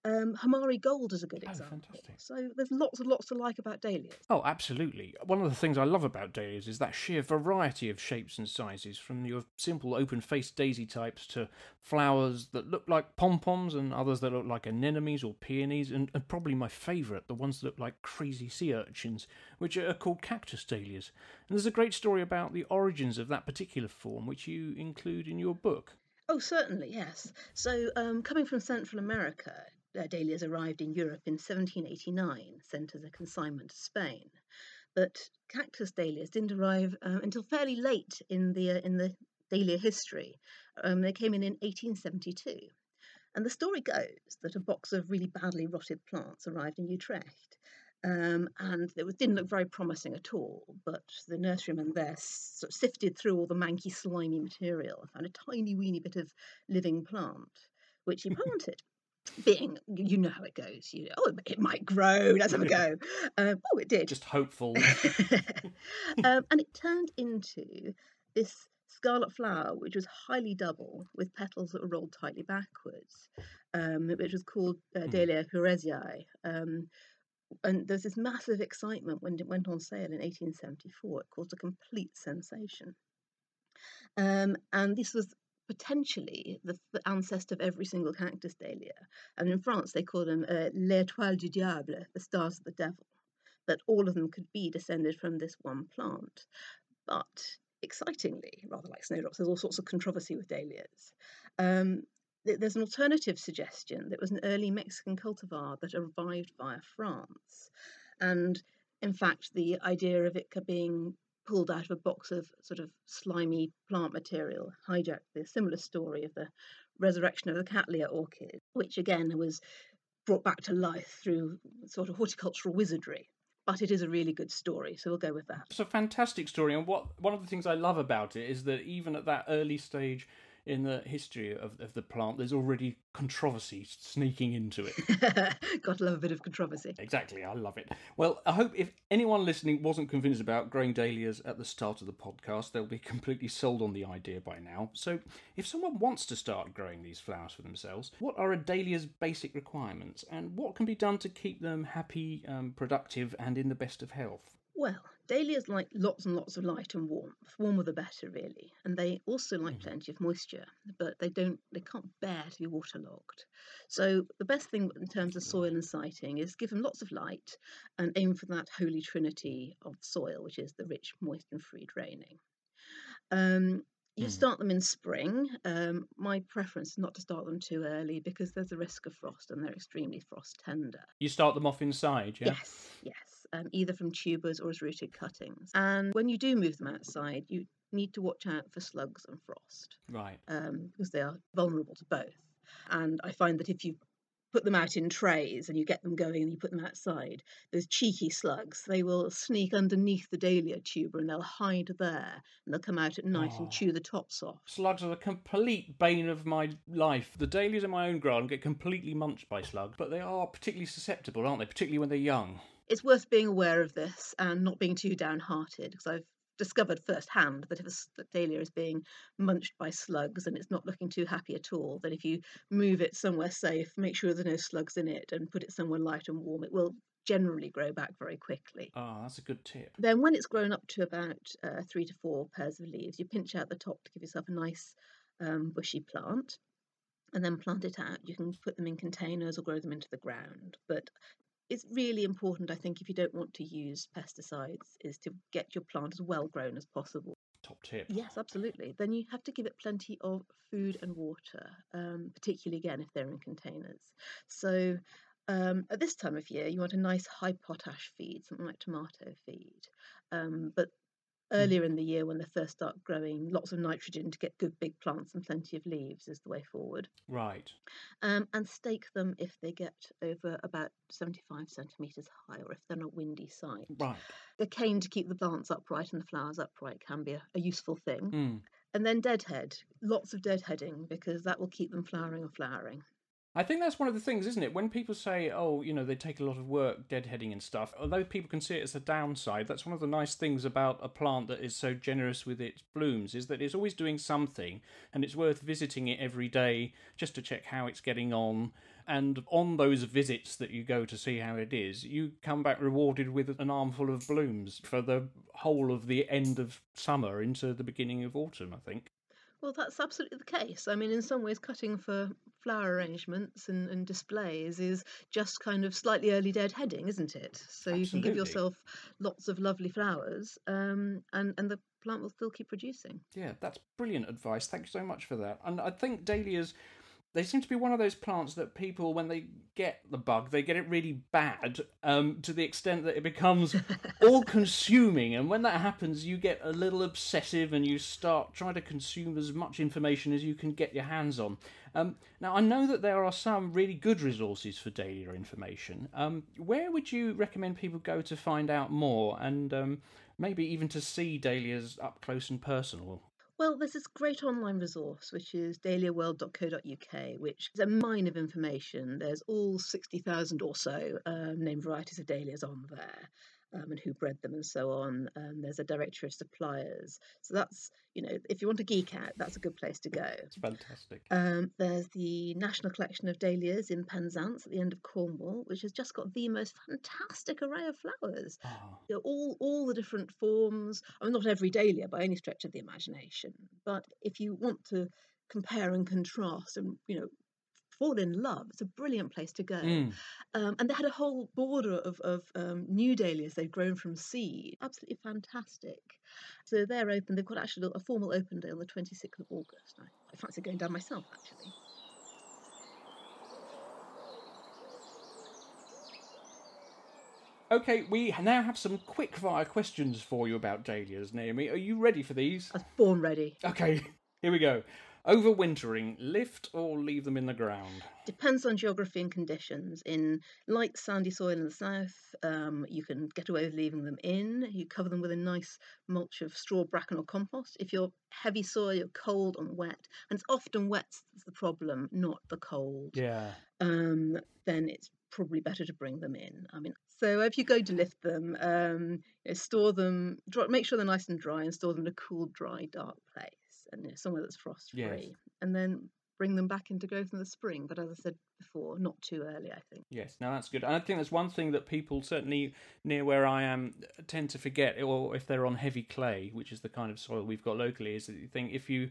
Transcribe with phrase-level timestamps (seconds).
[0.05, 1.79] Um, Hamari Gold is a good oh, example.
[1.91, 2.15] Fantastic.
[2.17, 4.13] So there's lots and lots to like about dahlias.
[4.29, 5.13] Oh, absolutely.
[5.25, 8.47] One of the things I love about dahlias is that sheer variety of shapes and
[8.47, 11.49] sizes, from your simple open-faced daisy types to
[11.81, 16.27] flowers that look like pom-poms and others that look like anemones or peonies, and, and
[16.29, 19.27] probably my favourite, the ones that look like crazy sea urchins,
[19.57, 21.11] which are called cactus dahlias.
[21.49, 25.27] And there's a great story about the origins of that particular form, which you include
[25.27, 25.97] in your book.
[26.29, 27.33] Oh, certainly, yes.
[27.53, 29.51] So, um, coming from Central America,
[29.97, 34.29] uh, dahlias arrived in Europe in 1789, sent as a consignment to Spain.
[34.95, 39.15] But cactus dahlias didn't arrive uh, until fairly late in the uh, in the
[39.49, 40.35] dahlia history.
[40.83, 42.69] Um, they came in in 1872.
[43.35, 47.57] And the story goes that a box of really badly rotted plants arrived in Utrecht.
[48.03, 50.63] Um, and it was, didn't look very promising at all.
[50.85, 55.25] But the nurseryman there sort of sifted through all the manky, slimy material and found
[55.25, 56.31] a tiny, weeny bit of
[56.67, 57.49] living plant,
[58.05, 58.81] which he planted
[59.45, 62.67] being you know how it goes you know oh it might grow let's have a
[62.67, 62.95] go.
[63.37, 64.07] Um, oh it did.
[64.07, 64.75] Just hopeful.
[66.23, 67.93] Um, and it turned into
[68.35, 73.29] this scarlet flower which was highly double with petals that were rolled tightly backwards
[73.73, 75.09] um, which was called uh, hmm.
[75.09, 76.89] Dahlia herreriae um,
[77.63, 81.55] and there's this massive excitement when it went on sale in 1874 it caused a
[81.55, 82.95] complete sensation.
[84.17, 85.33] Um, and this was
[85.69, 88.99] potentially the, the, ancestor of every single cactus dahlia.
[89.37, 93.05] And in France, they call them uh, l'étoile du diable, the stars of the devil.
[93.67, 96.47] That all of them could be descended from this one plant.
[97.05, 97.43] But
[97.83, 101.13] excitingly, rather like snowdrops, there's all sorts of controversy with dahlias.
[101.59, 102.01] Um,
[102.45, 107.69] there's an alternative suggestion that was an early Mexican cultivar that arrived via France.
[108.19, 108.59] And
[109.03, 111.13] in fact, the idea of it being
[111.49, 116.23] pulled out of a box of sort of slimy plant material, hijacked the similar story
[116.23, 116.47] of the
[116.99, 119.59] resurrection of the Cattleya orchid, which again was
[120.25, 123.27] brought back to life through sort of horticultural wizardry.
[123.65, 125.61] But it is a really good story, so we'll go with that.
[125.69, 128.63] It's a fantastic story, and what one of the things I love about it is
[128.65, 130.27] that even at that early stage
[130.69, 134.95] in the history of, of the plant, there's already controversy sneaking into it.
[135.81, 136.93] Got to love a bit of controversy.
[136.99, 137.91] Exactly, I love it.
[138.15, 142.07] Well, I hope if anyone listening wasn't convinced about growing dahlias at the start of
[142.07, 144.91] the podcast, they'll be completely sold on the idea by now.
[144.93, 145.19] So,
[145.57, 149.55] if someone wants to start growing these flowers for themselves, what are a dahlia's basic
[149.55, 153.75] requirements, and what can be done to keep them happy, um, productive, and in the
[153.75, 154.55] best of health?
[154.75, 154.99] Well,
[155.29, 157.37] dahlias like lots and lots of light and warmth.
[157.59, 158.73] Warmer the better, really.
[158.85, 159.79] And they also like Mhm.
[159.79, 160.65] plenty of moisture,
[160.99, 161.61] but they don't.
[161.71, 163.45] They can't bear to be waterlogged.
[163.89, 167.11] So the best thing in terms of soil and siting is give them lots of
[167.13, 167.57] light
[167.97, 171.85] and aim for that holy trinity of soil, which is the rich, moist, and free
[171.85, 172.39] draining.
[173.31, 174.29] Um, you Mm.
[174.29, 175.49] start them in spring.
[175.65, 179.15] Um, my preference is not to start them too early because there's a risk of
[179.15, 181.05] frost and they're extremely frost tender.
[181.19, 182.57] You start them off inside, yeah?
[182.57, 185.71] Yes, yes, um, either from tubers or as rooted cuttings.
[185.75, 189.39] And when you do move them outside, you need to watch out for slugs and
[189.45, 190.37] frost Right.
[190.47, 192.35] um, because they are vulnerable to both.
[192.91, 193.95] And I find that if you
[194.51, 197.43] put them out in trays and you get them going and you put them outside,
[197.71, 202.73] those cheeky slugs, they will sneak underneath the dahlia tuber and they'll hide there and
[202.73, 203.63] they'll come out at night Oh.
[203.63, 204.59] and chew the tops off.
[204.65, 207.35] Slugs are the complete bane of my life.
[207.37, 210.85] The dahlias in my own garden get completely munched by slugs, but they are particularly
[210.87, 211.65] susceptible, aren't they?
[211.65, 212.59] Particularly when they're young.
[212.89, 216.25] It's worth being aware of this and not being too downhearted because I've
[216.57, 219.01] discovered firsthand that if a dahlia is being
[219.37, 223.01] munched by slugs and it's not looking too happy at all, then if you move
[223.01, 226.27] it somewhere safe, make sure there's no slugs in it, and put it somewhere light
[226.27, 226.93] and warm, it will
[227.25, 228.91] generally grow back very quickly.
[228.95, 229.91] Ah, that's a good tip.
[229.97, 233.25] Then, when it's grown up to about uh, three to four pairs of leaves, you
[233.25, 234.93] pinch out the top to give yourself a nice
[235.39, 236.57] um, bushy plant
[237.33, 238.17] and then plant it out.
[238.25, 240.77] You can put them in containers or grow them into the ground.
[240.87, 241.09] But
[241.69, 245.75] it's really important, I think, if you don't want to use pesticides, is to get
[245.75, 247.37] your plant as well grown as possible.
[247.63, 248.07] Top tip.
[248.09, 248.95] Yes, absolutely.
[248.97, 253.07] Then you have to give it plenty of food and water, um, particularly again if
[253.13, 253.99] they're in containers.
[254.47, 254.97] So
[255.47, 258.79] um, at this time of year, you want a nice high potash feed, something like
[258.79, 259.81] tomato feed.
[260.31, 260.89] Um, but
[261.51, 264.73] earlier in the year, when they first start growing, lots of nitrogen to get good
[264.79, 267.07] big plants and plenty of leaves is the way forward.
[267.27, 267.69] Right.
[268.21, 272.97] Um, and stake them if they get over about 75 centimetres high or if they're
[272.97, 273.85] not windy side.
[273.99, 274.15] Right.
[274.57, 277.59] The cane to keep the plants upright and the flowers upright can be a, a
[277.59, 278.31] useful thing.
[278.31, 278.61] Mm.
[278.93, 283.03] And then deadhead, lots of deadheading because that will keep them flowering or flowering.
[283.59, 284.73] I think that's one of the things, isn't it?
[284.73, 287.93] When people say, oh, you know, they take a lot of work deadheading and stuff,
[287.99, 290.97] although people can see it as a downside, that's one of the nice things about
[291.03, 294.79] a plant that is so generous with its blooms, is that it's always doing something
[295.13, 298.71] and it's worth visiting it every day just to check how it's getting on.
[299.05, 302.79] And on those visits that you go to see how it is, you come back
[302.79, 307.73] rewarded with an armful of blooms for the whole of the end of summer into
[307.73, 309.11] the beginning of autumn, I think.
[309.61, 310.87] Well, that's absolutely the case.
[310.87, 312.29] I mean, in some ways, cutting for
[312.61, 317.61] flower arrangements and, and displays is just kind of slightly early deadheading, isn't it?
[317.69, 318.75] So you can give yourself
[319.19, 323.19] lots of lovely flowers um, and, and the plant will still keep producing.
[323.35, 324.67] Yeah, that's brilliant advice.
[324.67, 325.59] Thank you so much for that.
[325.65, 326.73] And I think dahlias,
[327.33, 330.49] they seem to be one of those plants that people, when they get the bug,
[330.49, 333.75] they get it really bad um, to the extent that it becomes
[334.21, 335.35] all consuming.
[335.35, 339.37] And when that happens, you get a little obsessive and you start trying to consume
[339.37, 341.57] as much information as you can get your hands on.
[341.93, 346.09] Um, now, I know that there are some really good resources for dahlia information.
[346.13, 350.01] Um, where would you recommend people go to find out more and um,
[350.39, 353.21] maybe even to see dahlias up close and personal?
[353.59, 359.19] Well, there's this great online resource which is dahliaworld.co.uk, which is a mine of information.
[359.19, 363.29] There's all 60,000 or so um, named varieties of dahlias on there.
[363.73, 365.29] Um, and who bred them and so on.
[365.35, 367.19] Um, there's a directory of suppliers.
[367.43, 370.09] So that's, you know, if you want to geek out, that's a good place to
[370.09, 370.25] go.
[370.43, 371.21] It's fantastic.
[371.29, 375.83] Um, there's the National Collection of Dahlias in Penzance at the end of Cornwall, which
[375.83, 379.93] has just got the most fantastic array of flowers Ah, you know, all all the
[379.93, 381.01] different forms.
[381.21, 383.53] I mean, not every dahlia by any stretch of the imagination,
[383.85, 385.09] but if you want to
[385.49, 387.27] compare and contrast and you know
[387.99, 389.75] fall in love, it's a brilliant place to go.
[389.75, 390.13] mm.
[390.55, 394.15] Um, and they had a whole border of of um, new dahlias they've grown from
[394.15, 395.99] seed, absolutely fantastic.
[396.65, 397.35] So they're open.
[397.35, 399.99] They've got actually a formal open day on the twenty sixth of August.
[399.99, 401.73] I, I fancy going down myself actually.
[407.71, 411.69] Okay, we now have some quick fire questions for you about dahlias, Naomi.
[411.69, 412.71] Are you ready for these?
[412.73, 413.57] I was born ready.
[413.63, 414.01] Okay,
[414.41, 414.81] here we go.
[415.27, 418.03] Overwintering, lift or leave them in the ground?
[418.25, 420.01] Depends on geography and conditions.
[420.05, 424.17] In light sandy soil in the south, um, you can get away with leaving them
[424.23, 424.67] in.
[424.71, 425.77] You cover them with a nice
[426.07, 427.77] mulch of straw, bracken, or compost.
[427.79, 432.09] If you're heavy soil, you're cold and wet, and it's often wet that's the problem,
[432.11, 433.11] not the cold.
[433.13, 433.51] Yeah.
[433.79, 436.67] Um, then it's probably better to bring them in.
[436.73, 440.67] I mean, so if you go to lift them, um, you know, store them, dry,
[440.67, 443.68] make sure they're nice and dry, and store them in a cool, dry, dark place,
[443.91, 445.35] and you know, somewhere that's frost free, Yes.
[445.61, 447.85] and then bring them back into growth in the spring.
[447.85, 450.05] But as I said before, not too early, I think.
[450.09, 450.83] Yes, now that's good.
[450.85, 452.73] And I think that's one thing that people, certainly
[453.03, 456.71] near where I am, uh, tend to forget, or if they're on heavy clay, which
[456.71, 459.09] is the kind of soil we've got locally, is that you think if you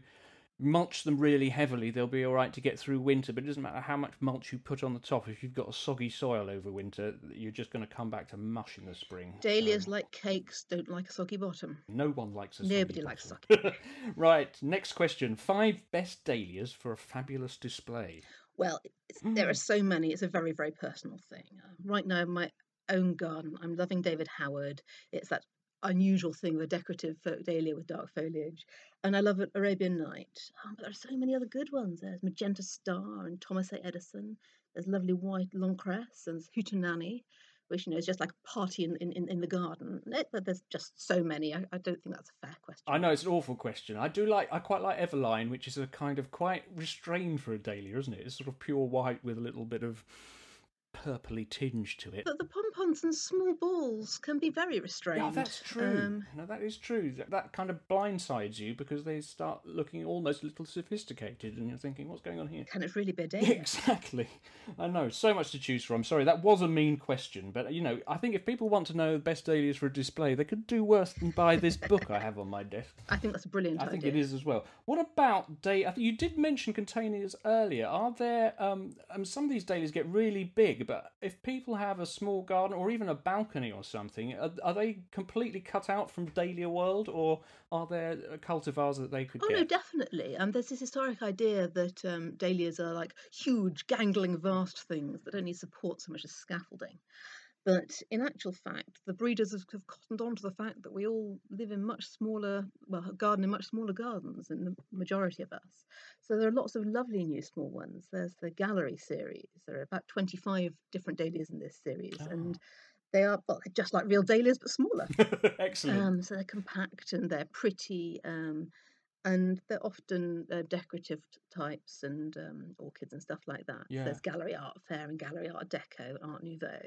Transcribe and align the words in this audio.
mulch 0.59 1.03
them 1.03 1.17
really 1.17 1.49
heavily, 1.49 1.89
they'll 1.89 2.05
be 2.07 2.25
all 2.25 2.33
right 2.33 2.51
to 2.53 2.61
get 2.61 2.77
through 2.77 2.99
winter. 2.99 3.31
But 3.33 3.43
it 3.43 3.47
doesn't 3.47 3.63
matter 3.63 3.79
how 3.79 3.97
much 3.97 4.13
mulch 4.19 4.51
you 4.51 4.59
put 4.59 4.83
on 4.83 4.93
the 4.93 4.99
top. 4.99 5.27
If 5.27 5.41
you've 5.41 5.53
got 5.53 5.69
a 5.69 5.73
soggy 5.73 6.09
soil 6.09 6.49
over 6.49 6.71
winter, 6.71 7.13
you're 7.33 7.51
just 7.51 7.71
going 7.71 7.85
to 7.85 7.93
come 7.93 8.09
back 8.09 8.27
to 8.29 8.37
mush 8.37 8.77
in 8.77 8.85
the 8.85 8.93
spring. 8.95 9.35
Dahlias, 9.41 9.85
So 9.85 9.91
like 9.91 10.11
cakes, 10.11 10.65
don't 10.69 10.89
like 10.89 11.09
a 11.09 11.13
soggy 11.13 11.37
bottom. 11.37 11.77
no 11.87 12.09
one 12.09 12.33
likes 12.33 12.59
a 12.59 12.63
Nobody 12.63 12.95
soggy 13.01 13.01
likes 13.01 13.31
bottom. 13.51 13.71
right, 14.15 14.57
next 14.61 14.93
question. 14.93 15.35
Five 15.35 15.81
best 15.91 16.23
dahlias 16.25 16.71
for 16.73 16.91
a 16.91 16.97
fabulous 16.97 17.57
display. 17.57 18.21
Well, 18.57 18.79
it's, 19.09 19.21
there 19.21 19.45
Mm. 19.47 19.49
are 19.51 19.53
so 19.53 19.81
many. 19.81 20.11
It's 20.11 20.21
a 20.21 20.27
very, 20.27 20.51
very 20.51 20.71
personal 20.71 21.17
thing. 21.29 21.43
Uh, 21.63 21.69
right 21.85 22.05
now, 22.05 22.21
in 22.21 22.29
my 22.29 22.51
own 22.89 23.15
garden, 23.15 23.55
I'm 23.61 23.75
loving 23.75 24.01
David 24.01 24.27
Howard. 24.27 24.81
It's 25.13 25.29
that 25.29 25.43
unusual 25.83 26.33
thing, 26.33 26.55
of 26.55 26.61
a 26.61 26.67
decorative 26.67 27.15
folk 27.23 27.41
dahlia 27.45 27.73
with 27.73 27.87
dark 27.87 28.09
foliage. 28.13 28.65
And 29.03 29.15
I 29.15 29.21
love 29.21 29.39
Arabian 29.55 29.97
Night. 29.97 30.51
Oh, 30.65 30.71
but 30.75 30.81
there 30.81 30.89
are 30.89 30.93
so 30.93 31.15
many 31.15 31.33
other 31.35 31.45
good 31.45 31.71
ones. 31.71 32.01
There's 32.01 32.21
Magenta 32.21 32.63
Star 32.63 33.27
and 33.27 33.39
Thomas 33.39 33.71
A. 33.71 33.85
Edison. 33.85 34.35
There's 34.73 34.87
lovely 34.87 35.13
white 35.13 35.53
long 35.53 35.77
cress 35.77 36.27
and 36.27 36.43
Hootenanny, 36.55 37.23
which 37.69 37.87
you 37.87 37.91
know 37.91 37.97
is 37.97 38.05
just 38.05 38.19
like 38.19 38.31
a 38.31 38.47
party 38.47 38.83
in, 38.83 38.97
in, 38.97 39.29
in 39.29 39.39
the 39.39 39.47
garden. 39.47 40.01
Eh, 40.13 40.23
But 40.33 40.43
there's 40.43 40.63
just 40.69 40.91
so 41.01 41.23
many. 41.23 41.55
I, 41.55 41.59
I 41.71 41.77
don't 41.77 42.01
think 42.03 42.15
that's 42.15 42.29
a 42.29 42.47
fair 42.47 42.55
question. 42.61 42.83
I 42.87 42.97
know 42.97 43.11
it's 43.11 43.23
an 43.23 43.29
awful 43.29 43.55
question. 43.55 43.95
I 43.95 44.09
do 44.09 44.25
like. 44.25 44.49
I 44.51 44.59
quite 44.59 44.81
like 44.81 44.99
Eveline, 44.99 45.49
which 45.49 45.67
is 45.67 45.77
a 45.77 45.87
kind 45.87 46.19
of 46.19 46.29
quite 46.31 46.63
restrained 46.75 47.39
for 47.41 47.53
a 47.53 47.57
dahlia, 47.57 47.97
isn't 47.99 48.13
it? 48.13 48.25
It's 48.25 48.37
sort 48.37 48.49
of 48.49 48.59
pure 48.59 48.85
white 48.85 49.23
with 49.23 49.37
a 49.37 49.41
little 49.41 49.65
bit 49.65 49.83
of 49.83 50.03
purpley 51.03 51.49
tinge 51.49 51.97
to 51.97 52.11
it. 52.11 52.25
But 52.25 52.37
the 52.37 52.45
pompons 52.45 53.03
and 53.03 53.13
small 53.13 53.53
balls 53.53 54.17
can 54.17 54.39
be 54.39 54.49
very 54.49 54.79
restrained. 54.79 55.23
Yeah, 55.23 55.31
that's 55.31 55.61
true. 55.61 55.99
Um, 56.03 56.25
no, 56.35 56.45
that 56.45 56.61
is 56.61 56.77
true. 56.77 57.13
That, 57.17 57.29
that 57.31 57.53
kind 57.53 57.69
of 57.69 57.79
blindsides 57.89 58.59
you 58.59 58.73
because 58.73 59.03
they 59.03 59.21
start 59.21 59.61
looking 59.65 60.05
almost 60.05 60.43
a 60.43 60.47
little 60.47 60.65
sophisticated, 60.65 61.57
and 61.57 61.69
you're 61.69 61.77
thinking, 61.77 62.07
"What's 62.07 62.21
going 62.21 62.39
on 62.39 62.47
here?" 62.47 62.65
can 62.71 62.83
it 62.83 62.95
really 62.95 63.11
be 63.11 63.23
a? 63.23 63.29
Exactly. 63.59 64.27
I 64.77 64.87
know. 64.87 65.09
So 65.09 65.33
much 65.33 65.51
to 65.51 65.59
choose 65.59 65.83
from. 65.83 66.03
Sorry, 66.03 66.23
that 66.23 66.43
was 66.43 66.61
a 66.61 66.67
mean 66.67 66.97
question, 66.97 67.51
but 67.51 67.73
you 67.73 67.81
know, 67.81 67.99
I 68.07 68.17
think 68.17 68.35
if 68.35 68.45
people 68.45 68.69
want 68.69 68.87
to 68.87 68.97
know 68.97 69.13
the 69.13 69.19
best 69.19 69.45
dahlias 69.45 69.77
for 69.77 69.87
a 69.87 69.93
display, 69.93 70.35
they 70.35 70.43
could 70.43 70.67
do 70.67 70.83
worse 70.83 71.13
than 71.13 71.31
buy 71.31 71.55
this 71.55 71.77
book 71.91 72.09
I 72.09 72.19
have 72.19 72.37
on 72.39 72.49
my 72.49 72.63
desk. 72.63 72.95
I 73.09 73.17
think 73.17 73.33
that's 73.33 73.45
a 73.45 73.49
brilliant 73.49 73.79
I 73.79 73.83
idea. 73.83 73.91
think 73.91 74.05
it 74.05 74.15
is 74.15 74.33
as 74.33 74.45
well. 74.45 74.65
What 74.85 74.99
about 74.99 75.61
day? 75.61 75.85
I 75.85 75.91
think 75.91 76.05
you 76.05 76.13
did 76.13 76.37
mention 76.37 76.73
containers 76.73 77.35
earlier. 77.45 77.87
Are 77.87 78.11
there 78.11 78.53
um, 78.59 78.95
um 79.11 79.25
some 79.25 79.43
of 79.45 79.49
these 79.49 79.63
dahlias 79.63 79.91
get 79.91 80.05
really 80.07 80.43
big, 80.43 80.87
but 80.89 81.13
if 81.21 81.41
people 81.43 81.75
have 81.75 81.99
a 81.99 82.05
small 82.05 82.41
garden 82.43 82.75
or 82.77 82.89
even 82.91 83.07
a 83.09 83.15
balcony 83.15 83.71
or 83.71 83.83
something, 83.83 84.33
are, 84.37 84.51
are 84.63 84.73
they 84.73 85.03
completely 85.11 85.61
cut 85.61 85.89
out 85.89 86.09
from 86.11 86.25
dahlia 86.27 86.69
world, 86.69 87.07
or 87.09 87.43
are 87.71 87.87
there 87.87 88.15
cultivars 88.39 88.97
that 88.97 89.11
they 89.11 89.25
could 89.25 89.45
Oh 89.45 89.47
get? 89.47 89.57
no, 89.57 89.65
definitely. 89.65 90.37
Um, 90.37 90.51
there's 90.51 90.69
this 90.69 90.79
historic 90.79 91.21
idea 91.21 91.67
that 91.69 92.03
um, 92.05 92.35
dahlias 92.37 92.79
are 92.79 92.93
like 92.93 93.13
huge, 93.33 93.85
gangling, 93.87 94.37
vast 94.39 94.79
things 94.83 95.23
that 95.23 95.35
only 95.35 95.51
support 95.53 96.01
so 96.01 96.11
much 96.13 96.23
as 96.25 96.31
scaffolding. 96.31 96.99
But 97.65 98.01
in 98.09 98.21
actual 98.21 98.53
fact, 98.53 98.99
the 99.05 99.13
breeders 99.13 99.51
have, 99.51 99.63
have 99.71 99.85
cottoned 99.85 100.21
on 100.21 100.35
to 100.35 100.41
the 100.41 100.51
fact 100.51 100.81
that 100.83 100.93
we 100.93 101.05
all 101.05 101.37
live 101.51 101.71
in 101.71 101.83
much 101.83 102.05
smaller, 102.05 102.65
well, 102.87 103.01
garden 103.17 103.43
in 103.43 103.49
much 103.49 103.65
smaller 103.65 103.93
gardens 103.93 104.47
than 104.47 104.63
the 104.63 104.75
majority 104.91 105.43
of 105.43 105.51
us. 105.51 105.85
So 106.21 106.37
there 106.37 106.47
are 106.47 106.53
lots 106.53 106.75
of 106.75 106.85
lovely 106.85 107.25
new 107.25 107.41
small 107.41 107.69
ones. 107.69 108.07
There's 108.11 108.35
the 108.41 108.51
gallery 108.51 108.97
series. 108.97 109.49
There 109.67 109.77
are 109.77 109.83
about 109.83 110.07
25 110.07 110.73
different 110.91 111.19
dahlias 111.19 111.49
in 111.49 111.59
this 111.59 111.79
series, 111.83 112.19
and 112.29 112.57
they 113.11 113.23
are 113.23 113.39
well, 113.47 113.59
just 113.75 113.93
like 113.93 114.05
real 114.07 114.23
dahlias 114.23 114.57
but 114.57 114.69
smaller. 114.69 115.07
Excellent. 115.59 115.99
Um, 115.99 116.21
so 116.21 116.35
they're 116.35 116.43
compact 116.45 117.13
and 117.13 117.29
they're 117.29 117.47
pretty, 117.51 118.19
um, 118.23 118.69
and 119.25 119.59
they're 119.67 119.85
often 119.85 120.47
uh, 120.51 120.61
decorative 120.69 121.21
types 121.53 122.03
and 122.03 122.35
um, 122.37 122.75
orchids 122.77 123.13
and 123.13 123.21
stuff 123.21 123.41
like 123.47 123.65
that. 123.67 123.85
Yeah. 123.89 124.05
There's 124.05 124.21
Gallery 124.21 124.55
Art 124.55 124.77
Fair 124.87 125.09
and 125.09 125.19
Gallery 125.19 125.49
Art 125.49 125.69
Deco, 125.69 126.15
Art 126.23 126.43
Nouveau. 126.43 126.79